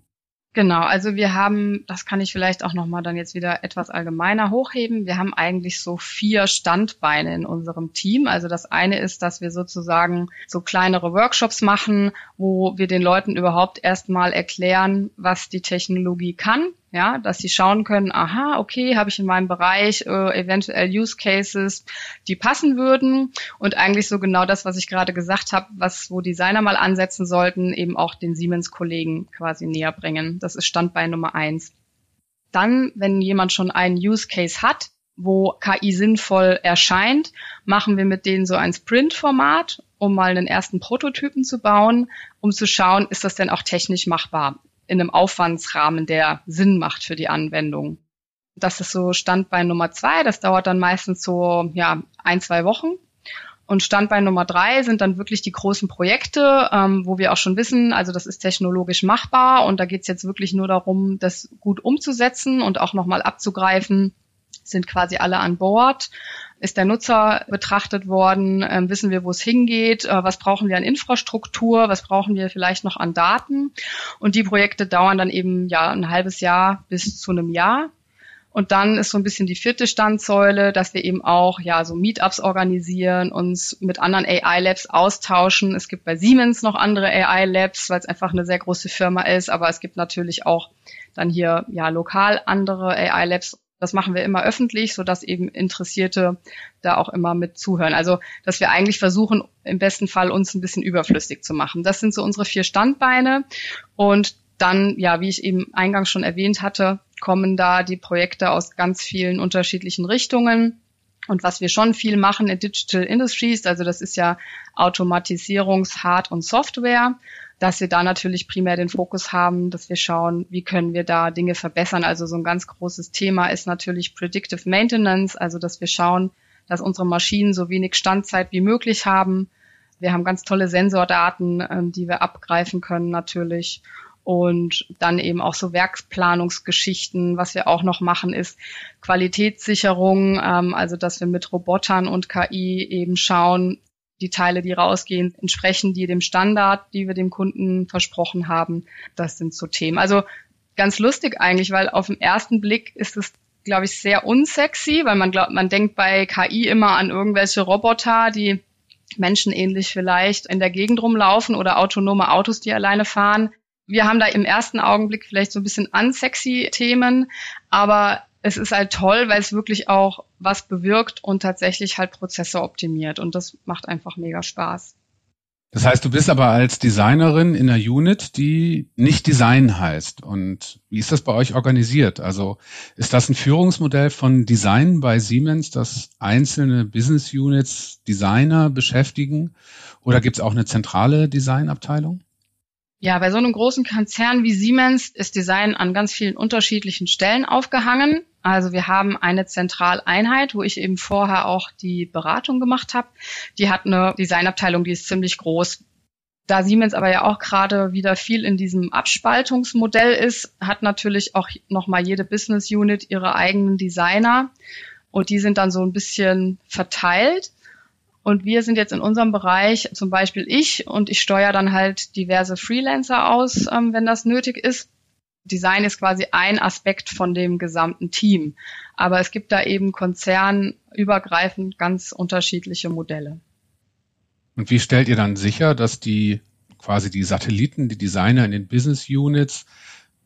[0.59, 4.51] Genau, also wir haben, das kann ich vielleicht auch nochmal dann jetzt wieder etwas allgemeiner
[4.51, 5.05] hochheben.
[5.05, 8.27] Wir haben eigentlich so vier Standbeine in unserem Team.
[8.27, 13.37] Also das eine ist, dass wir sozusagen so kleinere Workshops machen, wo wir den Leuten
[13.37, 19.09] überhaupt erstmal erklären, was die Technologie kann ja, dass sie schauen können, aha, okay, habe
[19.09, 21.85] ich in meinem Bereich äh, eventuell Use Cases,
[22.27, 26.21] die passen würden und eigentlich so genau das, was ich gerade gesagt habe, was wo
[26.21, 30.39] Designer mal ansetzen sollten, eben auch den Siemens-Kollegen quasi näher bringen.
[30.39, 31.73] Das ist Standbein Nummer eins.
[32.51, 37.33] Dann, wenn jemand schon einen Use Case hat, wo KI sinnvoll erscheint,
[37.65, 42.51] machen wir mit denen so ein Sprint-Format, um mal einen ersten Prototypen zu bauen, um
[42.51, 44.59] zu schauen, ist das denn auch technisch machbar?
[44.89, 47.99] In einem Aufwandsrahmen, der Sinn macht für die Anwendung.
[48.55, 50.23] Das ist so Standbein Nummer zwei.
[50.23, 52.93] Das dauert dann meistens so ja ein, zwei Wochen.
[53.67, 57.55] Und Standbein Nummer drei sind dann wirklich die großen Projekte, ähm, wo wir auch schon
[57.55, 61.49] wissen, also das ist technologisch machbar und da geht es jetzt wirklich nur darum, das
[61.59, 64.15] gut umzusetzen und auch nochmal abzugreifen,
[64.63, 66.09] sind quasi alle an Bord
[66.59, 70.77] ist der Nutzer betrachtet worden, ähm, wissen wir, wo es hingeht, äh, was brauchen wir
[70.77, 73.71] an Infrastruktur, was brauchen wir vielleicht noch an Daten.
[74.19, 77.89] Und die Projekte dauern dann eben ja ein halbes Jahr bis zu einem Jahr.
[78.51, 81.95] Und dann ist so ein bisschen die vierte Standsäule, dass wir eben auch ja so
[81.95, 85.75] Meetups organisieren, uns mit anderen AI-Labs austauschen.
[85.75, 89.49] Es gibt bei Siemens noch andere AI-Labs, weil es einfach eine sehr große Firma ist,
[89.49, 90.71] aber es gibt natürlich auch
[91.13, 96.37] dann hier ja lokal andere AI-Labs das machen wir immer öffentlich, so dass eben Interessierte
[96.81, 97.93] da auch immer mit zuhören.
[97.93, 101.83] Also, dass wir eigentlich versuchen, im besten Fall uns ein bisschen überflüssig zu machen.
[101.83, 103.45] Das sind so unsere vier Standbeine.
[103.95, 108.75] Und dann, ja, wie ich eben eingangs schon erwähnt hatte, kommen da die Projekte aus
[108.75, 110.81] ganz vielen unterschiedlichen Richtungen.
[111.27, 114.37] Und was wir schon viel machen in Digital Industries, also das ist ja
[114.75, 117.17] Automatisierungs-, Hard- und Software
[117.59, 121.29] dass wir da natürlich primär den Fokus haben, dass wir schauen, wie können wir da
[121.29, 122.05] Dinge verbessern.
[122.05, 126.31] Also so ein ganz großes Thema ist natürlich Predictive Maintenance, also dass wir schauen,
[126.67, 129.49] dass unsere Maschinen so wenig Standzeit wie möglich haben.
[129.99, 133.81] Wir haben ganz tolle Sensordaten, ähm, die wir abgreifen können natürlich.
[134.23, 137.35] Und dann eben auch so Werksplanungsgeschichten.
[137.35, 138.57] Was wir auch noch machen, ist
[139.01, 143.79] Qualitätssicherung, ähm, also dass wir mit Robotern und KI eben schauen,
[144.21, 148.85] die Teile, die rausgehen, entsprechen die dem Standard, die wir dem Kunden versprochen haben.
[149.15, 149.97] Das sind so Themen.
[149.97, 150.23] Also
[150.75, 155.15] ganz lustig eigentlich, weil auf den ersten Blick ist es glaube ich, sehr unsexy, weil
[155.15, 158.61] man glaubt, man denkt bei KI immer an irgendwelche Roboter, die
[159.17, 163.51] menschenähnlich vielleicht in der Gegend rumlaufen oder autonome Autos, die alleine fahren.
[163.87, 167.31] Wir haben da im ersten Augenblick vielleicht so ein bisschen unsexy Themen,
[167.69, 172.61] aber es ist halt toll, weil es wirklich auch was bewirkt und tatsächlich halt Prozesse
[172.61, 173.19] optimiert.
[173.19, 174.95] Und das macht einfach mega Spaß.
[175.71, 180.23] Das heißt, du bist aber als Designerin in einer Unit, die nicht Design heißt.
[180.23, 182.19] Und wie ist das bei euch organisiert?
[182.19, 182.57] Also
[182.95, 189.53] ist das ein Führungsmodell von Design bei Siemens, dass einzelne Business Units Designer beschäftigen?
[190.01, 192.23] Oder gibt es auch eine zentrale Designabteilung?
[192.99, 197.45] Ja, bei so einem großen Konzern wie Siemens ist Design an ganz vielen unterschiedlichen Stellen
[197.45, 198.23] aufgehangen.
[198.41, 203.09] Also wir haben eine Zentraleinheit, wo ich eben vorher auch die Beratung gemacht habe.
[203.57, 205.83] Die hat eine Designabteilung, die ist ziemlich groß.
[206.47, 211.47] Da Siemens aber ja auch gerade wieder viel in diesem Abspaltungsmodell ist, hat natürlich auch
[211.67, 214.49] nochmal jede Business Unit ihre eigenen Designer
[215.11, 217.51] und die sind dann so ein bisschen verteilt.
[218.23, 222.15] Und wir sind jetzt in unserem Bereich, zum Beispiel ich, und ich steuere dann halt
[222.15, 224.89] diverse Freelancer aus, ähm, wenn das nötig ist.
[225.45, 228.55] Design ist quasi ein Aspekt von dem gesamten Team.
[228.95, 233.39] Aber es gibt da eben konzernübergreifend ganz unterschiedliche Modelle.
[234.55, 236.41] Und wie stellt ihr dann sicher, dass die
[236.77, 239.65] quasi die Satelliten, die Designer in den Business Units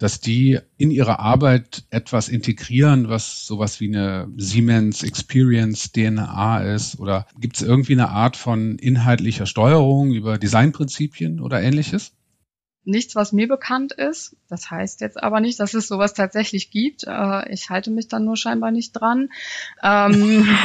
[0.04, 7.00] dass die in ihrer Arbeit etwas integrieren, was sowas wie eine Siemens Experience DNA ist?
[7.00, 12.12] Oder gibt es irgendwie eine Art von inhaltlicher Steuerung über Designprinzipien oder ähnliches?
[12.86, 14.36] Nichts, was mir bekannt ist.
[14.50, 17.06] Das heißt jetzt aber nicht, dass es sowas tatsächlich gibt.
[17.06, 19.30] Äh, ich halte mich dann nur scheinbar nicht dran.
[19.82, 20.48] Ähm,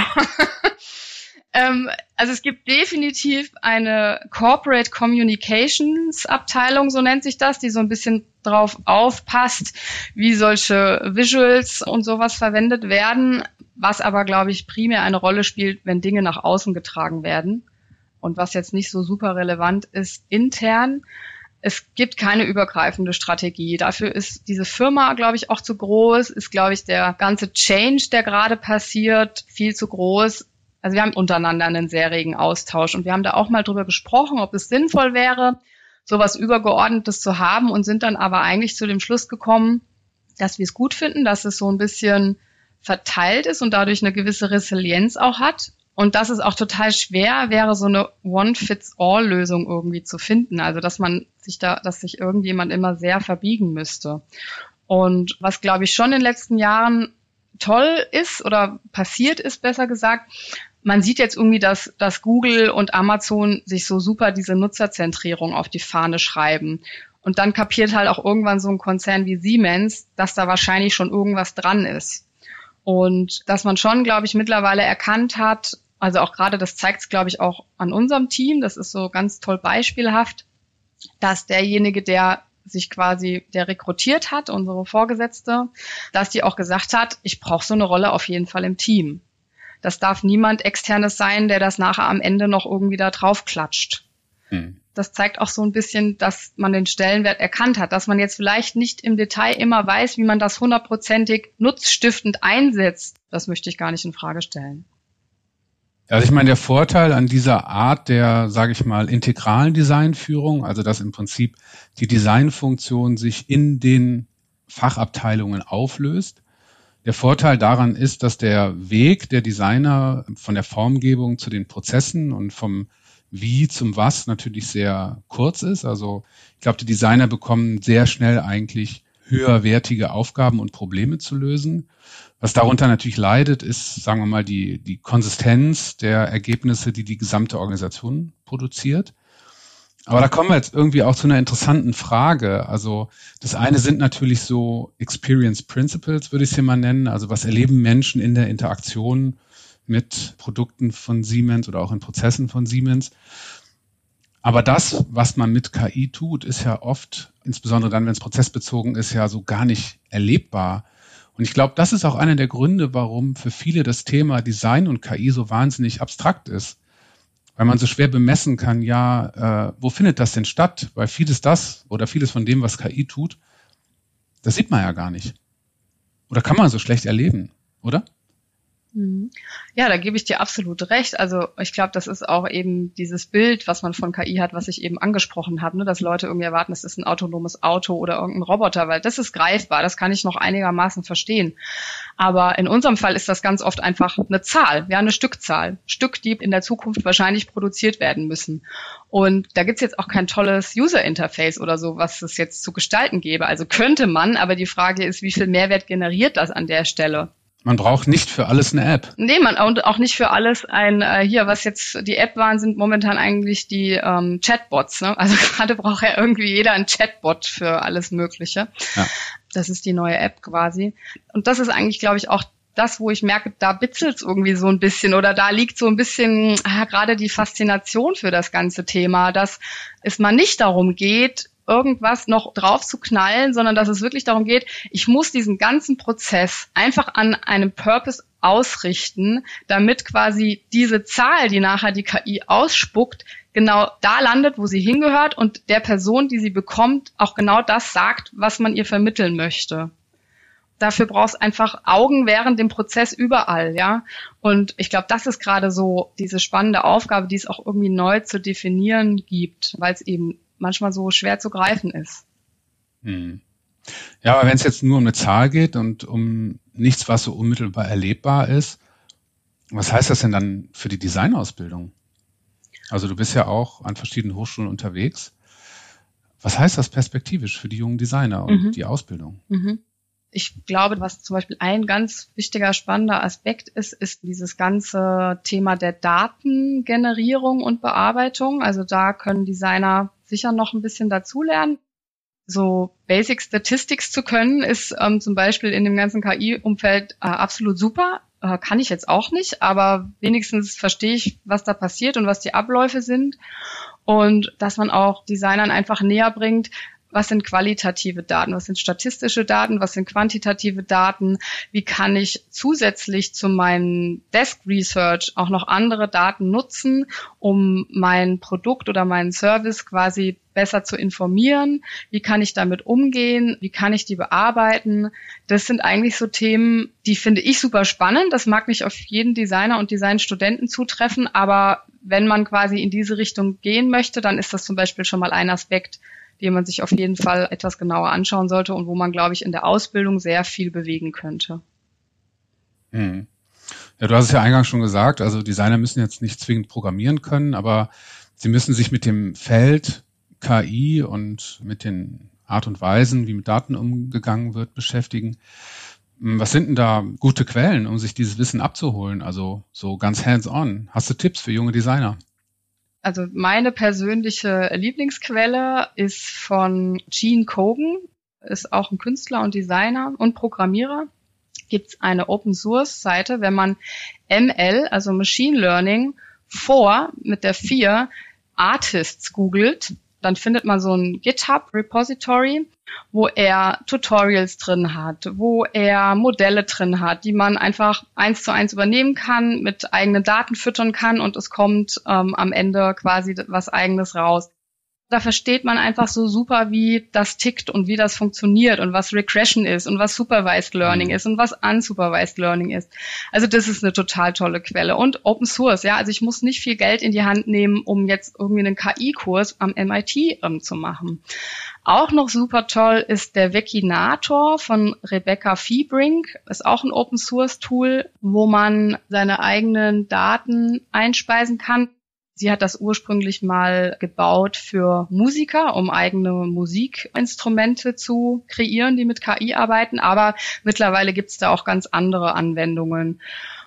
[1.59, 7.81] Ähm, also es gibt definitiv eine Corporate Communications Abteilung, so nennt sich das, die so
[7.81, 9.74] ein bisschen drauf aufpasst,
[10.14, 13.42] wie solche Visuals und sowas verwendet werden,
[13.74, 17.64] was aber, glaube ich, primär eine Rolle spielt, wenn Dinge nach außen getragen werden
[18.20, 21.02] und was jetzt nicht so super relevant ist intern.
[21.61, 23.77] Es gibt keine übergreifende Strategie.
[23.77, 28.09] Dafür ist diese Firma, glaube ich, auch zu groß, ist, glaube ich, der ganze Change,
[28.12, 30.47] der gerade passiert, viel zu groß
[30.81, 33.85] also wir haben untereinander einen sehr regen Austausch und wir haben da auch mal drüber
[33.85, 35.59] gesprochen, ob es sinnvoll wäre,
[36.05, 39.83] sowas Übergeordnetes zu haben und sind dann aber eigentlich zu dem Schluss gekommen,
[40.38, 42.38] dass wir es gut finden, dass es so ein bisschen
[42.81, 45.73] verteilt ist und dadurch eine gewisse Resilienz auch hat.
[45.98, 50.61] Und dass es auch total schwer wäre, so eine One-Fits-All-Lösung irgendwie zu finden.
[50.61, 54.22] Also dass man sich da, dass sich irgendjemand immer sehr verbiegen müsste.
[54.87, 57.14] Und was, glaube ich, schon in den letzten Jahren
[57.58, 60.30] toll ist oder passiert ist, besser gesagt,
[60.84, 65.68] man sieht jetzt irgendwie, dass, dass Google und Amazon sich so super diese Nutzerzentrierung auf
[65.68, 66.80] die Fahne schreiben.
[67.22, 71.11] Und dann kapiert halt auch irgendwann so ein Konzern wie Siemens, dass da wahrscheinlich schon
[71.11, 72.24] irgendwas dran ist.
[72.84, 77.08] Und dass man schon, glaube ich, mittlerweile erkannt hat, also auch gerade das zeigt es,
[77.08, 80.44] glaube ich, auch an unserem Team, das ist so ganz toll beispielhaft,
[81.20, 85.68] dass derjenige, der sich quasi, der rekrutiert hat, unsere Vorgesetzte,
[86.12, 89.20] dass die auch gesagt hat, ich brauche so eine Rolle auf jeden Fall im Team.
[89.80, 94.04] Das darf niemand externes sein, der das nachher am Ende noch irgendwie da drauf klatscht.
[94.48, 94.80] Hm.
[94.94, 98.34] Das zeigt auch so ein bisschen, dass man den Stellenwert erkannt hat, dass man jetzt
[98.34, 103.16] vielleicht nicht im Detail immer weiß, wie man das hundertprozentig nutzstiftend einsetzt.
[103.30, 104.84] Das möchte ich gar nicht in Frage stellen.
[106.09, 110.83] Also ich meine, der Vorteil an dieser Art der, sage ich mal, integralen Designführung, also
[110.83, 111.57] dass im Prinzip
[111.99, 114.27] die Designfunktion sich in den
[114.66, 116.42] Fachabteilungen auflöst,
[117.05, 122.33] der Vorteil daran ist, dass der Weg der Designer von der Formgebung zu den Prozessen
[122.33, 122.88] und vom
[123.31, 125.85] Wie zum Was natürlich sehr kurz ist.
[125.85, 131.88] Also ich glaube, die Designer bekommen sehr schnell eigentlich höherwertige Aufgaben und Probleme zu lösen.
[132.40, 137.18] Was darunter natürlich leidet, ist, sagen wir mal, die, die Konsistenz der Ergebnisse, die die
[137.18, 139.12] gesamte Organisation produziert.
[140.07, 142.66] Aber da kommen wir jetzt irgendwie auch zu einer interessanten Frage.
[142.68, 147.09] Also das eine sind natürlich so Experience Principles, würde ich es hier mal nennen.
[147.09, 149.37] Also was erleben Menschen in der Interaktion
[149.87, 153.11] mit Produkten von Siemens oder auch in Prozessen von Siemens.
[154.40, 158.94] Aber das, was man mit KI tut, ist ja oft, insbesondere dann, wenn es prozessbezogen
[158.94, 160.85] ist, ja so gar nicht erlebbar.
[161.38, 164.88] Und ich glaube, das ist auch einer der Gründe, warum für viele das Thema Design
[164.88, 166.79] und KI so wahnsinnig abstrakt ist
[167.59, 170.90] weil man so schwer bemessen kann, ja, äh, wo findet das denn statt?
[170.94, 173.37] Weil vieles das oder vieles von dem, was KI tut,
[174.42, 175.35] das sieht man ja gar nicht.
[176.31, 177.51] Oder kann man so schlecht erleben,
[177.83, 178.05] oder?
[178.94, 179.31] Mhm.
[179.74, 181.20] Ja, da gebe ich dir absolut recht.
[181.20, 184.68] Also ich glaube, das ist auch eben dieses Bild, was man von KI hat, was
[184.68, 185.85] ich eben angesprochen habe, ne?
[185.85, 189.33] dass Leute irgendwie erwarten, es ist ein autonomes Auto oder irgendein Roboter, weil das ist
[189.33, 191.55] greifbar, das kann ich noch einigermaßen verstehen.
[192.16, 195.79] Aber in unserem Fall ist das ganz oft einfach eine Zahl, ja, eine Stückzahl.
[195.87, 198.65] Stück, die in der Zukunft wahrscheinlich produziert werden müssen.
[199.10, 203.21] Und da gibt's jetzt auch kein tolles User-Interface oder so, was es jetzt zu gestalten
[203.21, 203.46] gäbe.
[203.46, 207.31] Also könnte man, aber die Frage ist, wie viel Mehrwert generiert das an der Stelle?
[207.69, 209.12] Man braucht nicht für alles eine App.
[209.19, 212.58] Nee, man und auch nicht für alles ein äh, hier, was jetzt die App waren,
[212.58, 215.02] sind momentan eigentlich die ähm, Chatbots.
[215.02, 215.19] Ne?
[215.19, 218.69] Also gerade braucht ja irgendwie jeder ein Chatbot für alles Mögliche.
[218.96, 219.06] Ja.
[219.52, 220.94] Das ist die neue App quasi.
[221.35, 222.44] Und das ist eigentlich, glaube ich, auch
[222.75, 225.96] das, wo ich merke, da bitzelt irgendwie so ein bisschen oder da liegt so ein
[225.96, 229.60] bisschen ah, gerade die Faszination für das ganze Thema, dass
[230.00, 234.44] es mal nicht darum geht, irgendwas noch drauf zu knallen, sondern dass es wirklich darum
[234.44, 241.48] geht, ich muss diesen ganzen Prozess einfach an einem Purpose ausrichten, damit quasi diese Zahl,
[241.48, 246.38] die nachher die KI ausspuckt, genau da landet, wo sie hingehört und der Person, die
[246.38, 249.90] sie bekommt, auch genau das sagt, was man ihr vermitteln möchte.
[250.79, 254.04] Dafür brauchst einfach Augen während dem Prozess überall, ja.
[254.40, 258.21] Und ich glaube, das ist gerade so diese spannende Aufgabe, die es auch irgendwie neu
[258.21, 262.25] zu definieren gibt, weil es eben manchmal so schwer zu greifen ist.
[263.02, 263.40] Hm.
[264.23, 267.33] Ja, aber wenn es jetzt nur um eine Zahl geht und um nichts, was so
[267.33, 268.81] unmittelbar erlebbar ist,
[269.71, 271.92] was heißt das denn dann für die Designausbildung?
[272.90, 275.35] Also du bist ja auch an verschiedenen Hochschulen unterwegs.
[276.40, 278.73] Was heißt das perspektivisch für die jungen Designer und mhm.
[278.73, 279.40] die Ausbildung?
[279.48, 279.81] Mhm.
[280.31, 285.75] Ich glaube, was zum Beispiel ein ganz wichtiger, spannender Aspekt ist, ist dieses ganze Thema
[285.77, 288.63] der Datengenerierung und Bearbeitung.
[288.63, 291.79] Also da können Designer sicher noch ein bisschen dazulernen
[292.48, 297.79] so Basic Statistics zu können, ist ähm, zum Beispiel in dem ganzen KI-Umfeld äh, absolut
[297.79, 298.22] super.
[298.40, 302.40] Äh, kann ich jetzt auch nicht, aber wenigstens verstehe ich, was da passiert und was
[302.40, 303.37] die Abläufe sind.
[304.06, 306.70] Und dass man auch Designern einfach näher bringt,
[307.11, 311.38] was sind qualitative Daten, was sind statistische Daten, was sind quantitative Daten,
[311.73, 317.06] wie kann ich zusätzlich zu meinem Desk Research auch noch andere Daten nutzen,
[317.38, 323.56] um mein Produkt oder meinen Service quasi besser zu informieren, wie kann ich damit umgehen,
[323.61, 325.13] wie kann ich die bearbeiten.
[325.46, 328.33] Das sind eigentlich so Themen, die finde ich super spannend.
[328.33, 333.19] Das mag nicht auf jeden Designer und Designstudenten zutreffen, aber wenn man quasi in diese
[333.19, 336.00] Richtung gehen möchte, dann ist das zum Beispiel schon mal ein Aspekt,
[336.40, 339.44] den man sich auf jeden Fall etwas genauer anschauen sollte und wo man, glaube ich,
[339.44, 341.60] in der Ausbildung sehr viel bewegen könnte.
[342.92, 343.26] Hm.
[344.00, 347.20] Ja, du hast es ja eingangs schon gesagt, also Designer müssen jetzt nicht zwingend programmieren
[347.20, 347.90] können, aber
[348.34, 350.04] sie müssen sich mit dem Feld
[350.40, 355.36] KI und mit den Art und Weisen, wie mit Daten umgegangen wird, beschäftigen.
[356.20, 359.22] Hm, was sind denn da gute Quellen, um sich dieses Wissen abzuholen?
[359.22, 360.88] Also so ganz hands-on.
[360.92, 362.18] Hast du Tipps für junge Designer?
[363.03, 367.99] Also meine persönliche Lieblingsquelle ist von Gene Kogan,
[368.40, 371.07] ist auch ein Künstler und Designer und Programmierer.
[371.69, 373.77] Gibt es eine Open Source Seite, wenn man
[374.29, 376.15] ML, also Machine Learning,
[376.49, 378.09] vor mit der 4
[378.57, 382.69] Artists googelt, dann findet man so ein GitHub Repository,
[383.12, 388.52] wo er Tutorials drin hat, wo er Modelle drin hat, die man einfach eins zu
[388.52, 393.35] eins übernehmen kann, mit eigenen Daten füttern kann und es kommt ähm, am Ende quasi
[393.46, 394.50] was eigenes raus
[395.11, 399.15] da versteht man einfach so super, wie das tickt und wie das funktioniert und was
[399.15, 401.15] Regression ist und was Supervised Learning mhm.
[401.15, 402.92] ist und was Unsupervised Learning ist.
[403.33, 404.96] Also das ist eine total tolle Quelle.
[404.96, 408.06] Und Open Source, ja, also ich muss nicht viel Geld in die Hand nehmen, um
[408.06, 411.23] jetzt irgendwie einen KI-Kurs am MIT ähm, zu machen.
[411.85, 416.38] Auch noch super toll ist der Wikinator von Rebecca Feebrink.
[416.46, 421.88] Ist auch ein Open Source Tool, wo man seine eigenen Daten einspeisen kann.
[422.38, 429.20] Sie hat das ursprünglich mal gebaut für Musiker, um eigene Musikinstrumente zu kreieren, die mit
[429.20, 429.98] KI arbeiten.
[429.98, 433.20] Aber mittlerweile gibt es da auch ganz andere Anwendungen.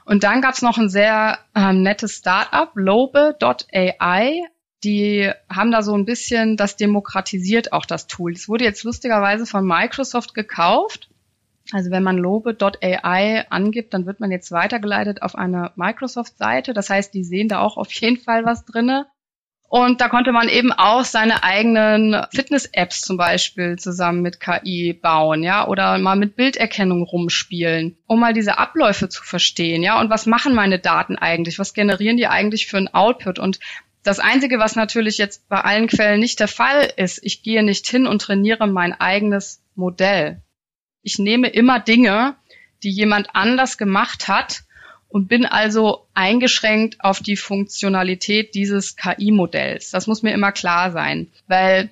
[0.06, 4.42] Und dann gab es noch ein sehr ähm, nettes Startup, lobe.ai.
[4.86, 8.32] Die haben da so ein bisschen das demokratisiert auch das Tool.
[8.32, 11.11] Es wurde jetzt lustigerweise von Microsoft gekauft
[11.72, 16.74] also wenn man lobe.ai angibt, dann wird man jetzt weitergeleitet auf eine Microsoft-Seite.
[16.74, 19.08] Das heißt, die sehen da auch auf jeden Fall was drinne.
[19.70, 25.44] Und da konnte man eben auch seine eigenen Fitness-Apps zum Beispiel zusammen mit KI bauen,
[25.44, 29.98] ja, oder mal mit Bilderkennung rumspielen, um mal diese Abläufe zu verstehen, ja.
[30.02, 31.58] Und was machen meine Daten eigentlich?
[31.58, 33.40] Was generieren die eigentlich für ein Output?
[33.40, 33.62] Und
[34.04, 37.88] das Einzige, was natürlich jetzt bei allen Quellen nicht der Fall ist, ich gehe nicht
[37.88, 40.42] hin und trainiere mein eigenes Modell.
[41.02, 42.36] Ich nehme immer Dinge,
[42.84, 44.64] die jemand anders gemacht hat
[45.10, 49.92] und bin also eingeschränkt auf die Funktionalität dieses KI-Modells.
[49.92, 51.90] Das muss mir immer klar sein, weil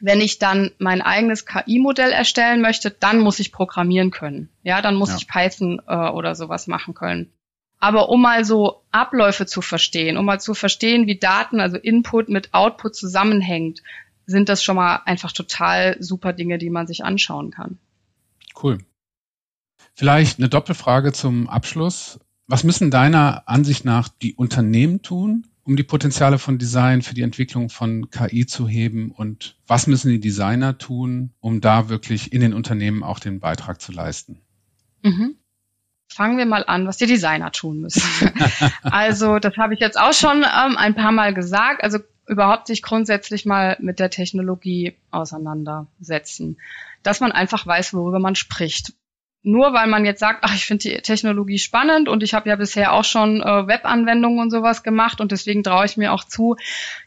[0.00, 4.50] wenn ich dann mein eigenes KI-Modell erstellen möchte, dann muss ich programmieren können.
[4.62, 5.16] Ja, dann muss ja.
[5.16, 7.32] ich Python äh, oder sowas machen können.
[7.78, 12.28] Aber um mal so Abläufe zu verstehen, um mal zu verstehen, wie Daten, also Input
[12.28, 13.82] mit Output zusammenhängt,
[14.26, 17.78] sind das schon mal einfach total super Dinge, die man sich anschauen kann.
[18.60, 18.78] Cool.
[19.94, 22.20] Vielleicht eine Doppelfrage zum Abschluss.
[22.46, 27.22] Was müssen deiner Ansicht nach die Unternehmen tun, um die Potenziale von Design für die
[27.22, 29.10] Entwicklung von KI zu heben?
[29.10, 33.80] Und was müssen die Designer tun, um da wirklich in den Unternehmen auch den Beitrag
[33.80, 34.42] zu leisten?
[35.02, 35.36] Mhm.
[36.08, 38.02] Fangen wir mal an, was die Designer tun müssen.
[38.82, 41.82] also das habe ich jetzt auch schon ähm, ein paar Mal gesagt.
[41.82, 46.58] Also überhaupt sich grundsätzlich mal mit der Technologie auseinandersetzen.
[47.02, 48.92] Dass man einfach weiß, worüber man spricht.
[49.42, 52.56] Nur weil man jetzt sagt, ach, ich finde die Technologie spannend und ich habe ja
[52.56, 56.56] bisher auch schon äh, Webanwendungen und sowas gemacht und deswegen traue ich mir auch zu,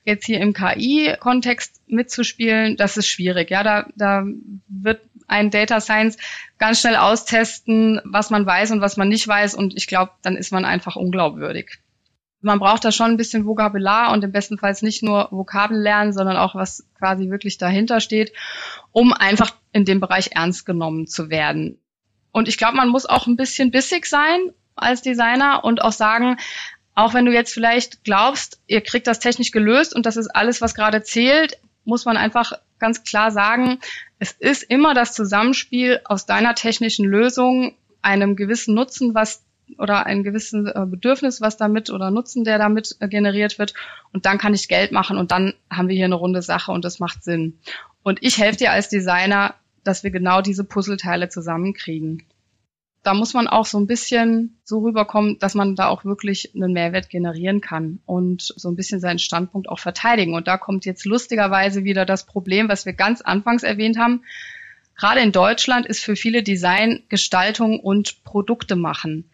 [0.06, 3.52] jetzt hier im KI-Kontext mitzuspielen, das ist schwierig.
[3.52, 4.24] Ja, da, da
[4.70, 6.18] wird ein Data Science
[6.58, 10.38] ganz schnell austesten, was man weiß und was man nicht weiß und ich glaube, dann
[10.38, 11.80] ist man einfach unglaubwürdig
[12.42, 16.14] man braucht da schon ein bisschen Vokabular und im besten Fall nicht nur Vokabel lernen,
[16.14, 18.32] sondern auch was quasi wirklich dahinter steht,
[18.92, 21.80] um einfach in dem Bereich ernst genommen zu werden.
[22.32, 24.40] Und ich glaube, man muss auch ein bisschen bissig sein
[24.76, 26.38] als Designer und auch sagen,
[26.96, 30.62] auch wenn du jetzt vielleicht glaubst, ihr kriegt das technisch gelöst und das ist alles,
[30.62, 33.80] was gerade zählt, muss man einfach ganz klar sagen,
[34.20, 39.44] es ist immer das Zusammenspiel aus deiner technischen Lösung, einem gewissen Nutzen, was
[39.78, 43.74] oder ein gewisses äh, Bedürfnis, was damit oder Nutzen, der damit äh, generiert wird.
[44.14, 46.86] Und dann kann ich Geld machen und dann haben wir hier eine runde Sache und
[46.86, 47.60] das macht Sinn.
[48.04, 52.24] Und ich helfe dir als Designer, dass wir genau diese Puzzleteile zusammenkriegen.
[53.04, 56.74] Da muss man auch so ein bisschen so rüberkommen, dass man da auch wirklich einen
[56.74, 60.34] Mehrwert generieren kann und so ein bisschen seinen Standpunkt auch verteidigen.
[60.34, 64.24] Und da kommt jetzt lustigerweise wieder das Problem, was wir ganz anfangs erwähnt haben.
[64.98, 69.30] Gerade in Deutschland ist für viele Design Gestaltung und Produkte machen.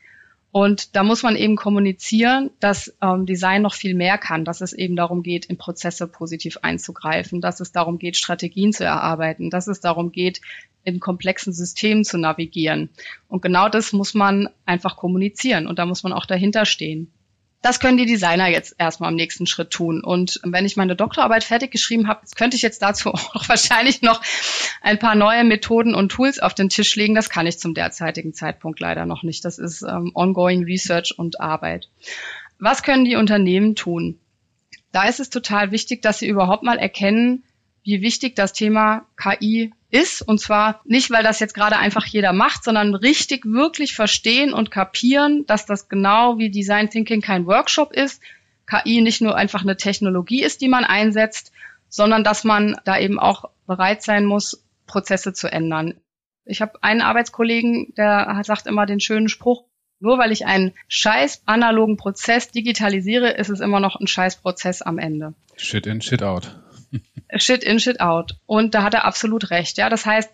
[0.56, 4.72] Und da muss man eben kommunizieren, dass ähm, Design noch viel mehr kann, dass es
[4.72, 9.68] eben darum geht, in Prozesse positiv einzugreifen, dass es darum geht, Strategien zu erarbeiten, dass
[9.68, 10.40] es darum geht,
[10.86, 12.88] in komplexen Systemen zu navigieren.
[13.28, 17.12] Und genau das muss man einfach kommunizieren und da muss man auch dahinter stehen.
[17.62, 20.04] Das können die Designer jetzt erstmal im nächsten Schritt tun.
[20.04, 24.22] Und wenn ich meine Doktorarbeit fertig geschrieben habe, könnte ich jetzt dazu auch wahrscheinlich noch
[24.82, 27.16] ein paar neue Methoden und Tools auf den Tisch legen.
[27.16, 29.44] Das kann ich zum derzeitigen Zeitpunkt leider noch nicht.
[29.46, 31.90] Das ist ähm, ongoing Research und Arbeit.
[32.60, 34.20] Was können die Unternehmen tun?
[34.92, 37.44] Da ist es total wichtig, dass sie überhaupt mal erkennen,
[37.84, 40.22] wie wichtig das Thema KI ist.
[40.22, 44.70] Und zwar nicht, weil das jetzt gerade einfach jeder macht, sondern richtig wirklich verstehen und
[44.70, 48.22] kapieren, dass das genau wie Design Thinking kein Workshop ist,
[48.68, 51.52] KI nicht nur einfach eine Technologie ist, die man einsetzt,
[51.88, 55.96] sondern dass man da eben auch bereit sein muss, Prozesse zu ändern.
[56.44, 59.64] Ich habe einen Arbeitskollegen, der sagt immer den schönen Spruch,
[60.00, 64.82] nur weil ich einen scheiß analogen Prozess digitalisiere, ist es immer noch ein scheiß Prozess
[64.82, 65.34] am Ende.
[65.56, 66.60] Shit in, shit out.
[67.38, 68.36] Shit in, Shit out.
[68.46, 69.78] Und da hat er absolut recht.
[69.78, 70.30] Ja, das heißt,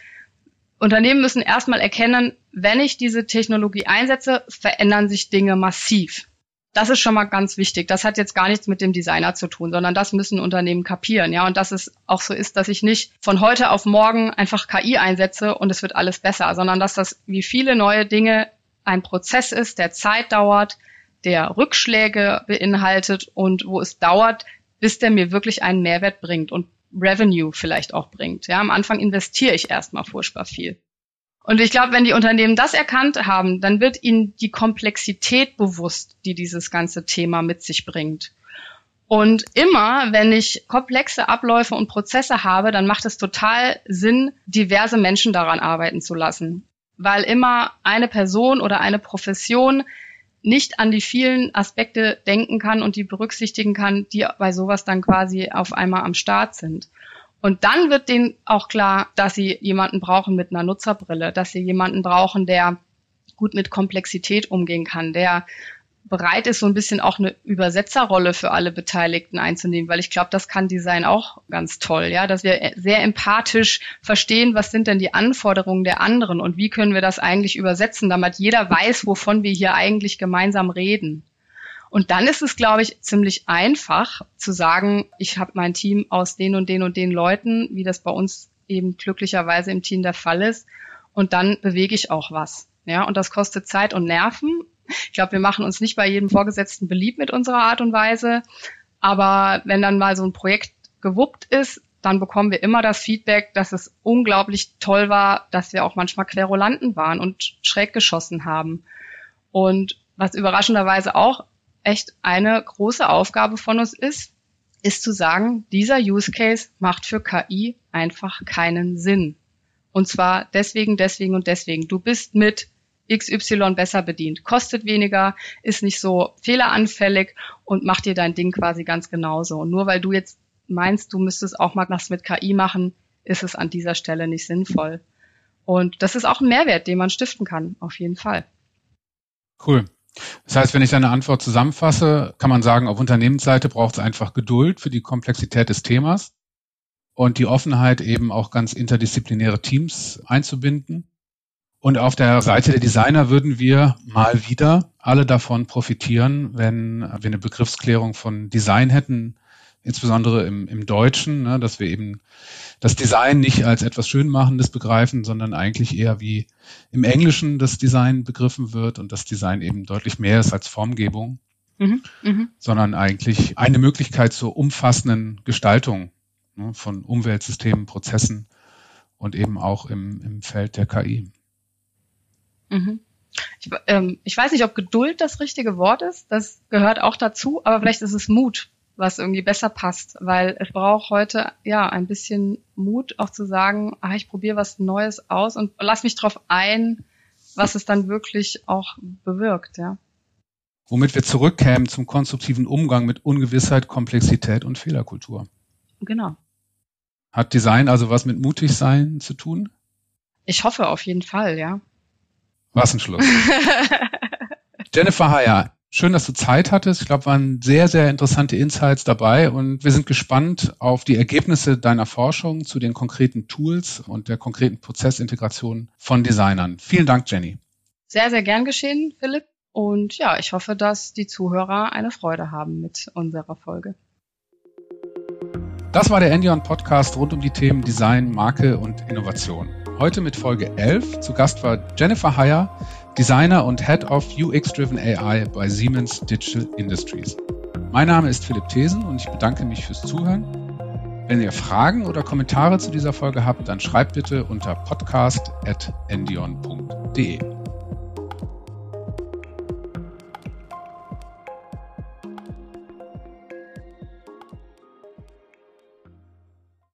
[0.79, 6.27] Unternehmen müssen erstmal erkennen, wenn ich diese Technologie einsetze, verändern sich Dinge massiv.
[6.73, 7.87] Das ist schon mal ganz wichtig.
[7.87, 11.33] Das hat jetzt gar nichts mit dem Designer zu tun, sondern das müssen Unternehmen kapieren.
[11.33, 14.67] Ja, und dass es auch so ist, dass ich nicht von heute auf morgen einfach
[14.67, 18.47] KI einsetze und es wird alles besser, sondern dass das wie viele neue Dinge
[18.83, 20.77] ein Prozess ist, der Zeit dauert,
[21.25, 24.45] der Rückschläge beinhaltet und wo es dauert,
[24.81, 28.47] bis der mir wirklich einen Mehrwert bringt und Revenue vielleicht auch bringt.
[28.47, 30.81] Ja, am Anfang investiere ich erstmal furchtbar viel.
[31.43, 36.17] Und ich glaube, wenn die Unternehmen das erkannt haben, dann wird ihnen die Komplexität bewusst,
[36.25, 38.33] die dieses ganze Thema mit sich bringt.
[39.07, 44.97] Und immer, wenn ich komplexe Abläufe und Prozesse habe, dann macht es total Sinn, diverse
[44.97, 46.67] Menschen daran arbeiten zu lassen.
[46.97, 49.83] Weil immer eine Person oder eine Profession
[50.43, 55.01] nicht an die vielen Aspekte denken kann und die berücksichtigen kann, die bei sowas dann
[55.01, 56.87] quasi auf einmal am Start sind.
[57.41, 61.61] Und dann wird denen auch klar, dass sie jemanden brauchen mit einer Nutzerbrille, dass sie
[61.61, 62.77] jemanden brauchen, der
[63.35, 65.45] gut mit Komplexität umgehen kann, der
[66.03, 70.29] bereit ist, so ein bisschen auch eine Übersetzerrolle für alle Beteiligten einzunehmen, weil ich glaube,
[70.31, 74.99] das kann Design auch ganz toll, ja, dass wir sehr empathisch verstehen, was sind denn
[74.99, 79.43] die Anforderungen der anderen und wie können wir das eigentlich übersetzen, damit jeder weiß, wovon
[79.43, 81.23] wir hier eigentlich gemeinsam reden.
[81.89, 86.37] Und dann ist es, glaube ich, ziemlich einfach zu sagen, ich habe mein Team aus
[86.37, 90.13] den und den und den Leuten, wie das bei uns eben glücklicherweise im Team der
[90.13, 90.67] Fall ist,
[91.13, 92.67] und dann bewege ich auch was.
[92.85, 94.60] Ja, und das kostet Zeit und Nerven,
[94.91, 98.43] ich glaube, wir machen uns nicht bei jedem Vorgesetzten beliebt mit unserer Art und Weise.
[98.99, 103.53] Aber wenn dann mal so ein Projekt gewuppt ist, dann bekommen wir immer das Feedback,
[103.53, 108.83] dass es unglaublich toll war, dass wir auch manchmal Querulanten waren und schräg geschossen haben.
[109.51, 111.45] Und was überraschenderweise auch
[111.83, 114.33] echt eine große Aufgabe von uns ist,
[114.83, 119.35] ist zu sagen, dieser Use Case macht für KI einfach keinen Sinn.
[119.91, 121.87] Und zwar deswegen, deswegen und deswegen.
[121.87, 122.67] Du bist mit
[123.17, 127.35] XY besser bedient, kostet weniger, ist nicht so fehleranfällig
[127.65, 129.59] und macht dir dein Ding quasi ganz genauso.
[129.59, 132.93] Und nur weil du jetzt meinst, du müsstest auch mal was mit KI machen,
[133.23, 135.01] ist es an dieser Stelle nicht sinnvoll.
[135.65, 138.45] Und das ist auch ein Mehrwert, den man stiften kann, auf jeden Fall.
[139.65, 139.85] Cool.
[140.45, 144.33] Das heißt, wenn ich deine Antwort zusammenfasse, kann man sagen, auf Unternehmensseite braucht es einfach
[144.33, 146.33] Geduld für die Komplexität des Themas
[147.13, 151.07] und die Offenheit, eben auch ganz interdisziplinäre Teams einzubinden.
[151.81, 157.25] Und auf der Seite der Designer würden wir mal wieder alle davon profitieren, wenn wir
[157.25, 159.35] eine Begriffsklärung von Design hätten,
[159.81, 162.21] insbesondere im, im Deutschen, ne, dass wir eben
[162.79, 166.45] das Design nicht als etwas Schönmachendes begreifen, sondern eigentlich eher wie
[166.91, 171.39] im Englischen das Design begriffen wird und das Design eben deutlich mehr ist als Formgebung,
[171.79, 172.47] mhm, mh.
[172.59, 176.11] sondern eigentlich eine Möglichkeit zur umfassenden Gestaltung
[176.55, 178.45] ne, von Umweltsystemen, Prozessen
[179.17, 181.31] und eben auch im, im Feld der KI.
[182.71, 182.99] Mhm.
[183.59, 186.31] Ich, ähm, ich weiß nicht, ob Geduld das richtige Wort ist.
[186.31, 190.71] Das gehört auch dazu, aber vielleicht ist es Mut, was irgendwie besser passt, weil es
[190.71, 195.55] braucht heute ja ein bisschen Mut, auch zu sagen, ah, ich probiere was Neues aus
[195.55, 197.05] und lass mich drauf ein,
[197.55, 199.97] was es dann wirklich auch bewirkt, ja.
[200.87, 205.47] Womit wir zurückkämen zum konstruktiven Umgang mit Ungewissheit, Komplexität und Fehlerkultur.
[206.01, 206.35] Genau.
[207.31, 209.69] Hat Design also was mit mutig sein zu tun?
[210.43, 211.79] Ich hoffe auf jeden Fall, ja.
[212.73, 213.25] Was ein Schluss.
[214.93, 217.01] Jennifer Heyer, schön, dass du Zeit hattest.
[217.01, 221.77] Ich glaube, waren sehr, sehr interessante Insights dabei und wir sind gespannt auf die Ergebnisse
[221.77, 226.77] deiner Forschung zu den konkreten Tools und der konkreten Prozessintegration von Designern.
[226.79, 227.57] Vielen Dank, Jenny.
[228.07, 229.45] Sehr, sehr gern geschehen, Philipp.
[229.73, 233.95] Und ja, ich hoffe, dass die Zuhörer eine Freude haben mit unserer Folge.
[235.91, 239.67] Das war der Endion Podcast rund um die Themen Design, Marke und Innovation.
[239.99, 241.19] Heute mit Folge 11.
[241.19, 242.69] Zu Gast war Jennifer Heyer,
[243.17, 247.35] Designer und Head of UX-Driven AI bei Siemens Digital Industries.
[247.91, 250.45] Mein Name ist Philipp Thesen und ich bedanke mich fürs Zuhören.
[251.27, 257.60] Wenn ihr Fragen oder Kommentare zu dieser Folge habt, dann schreibt bitte unter podcast.endion.de.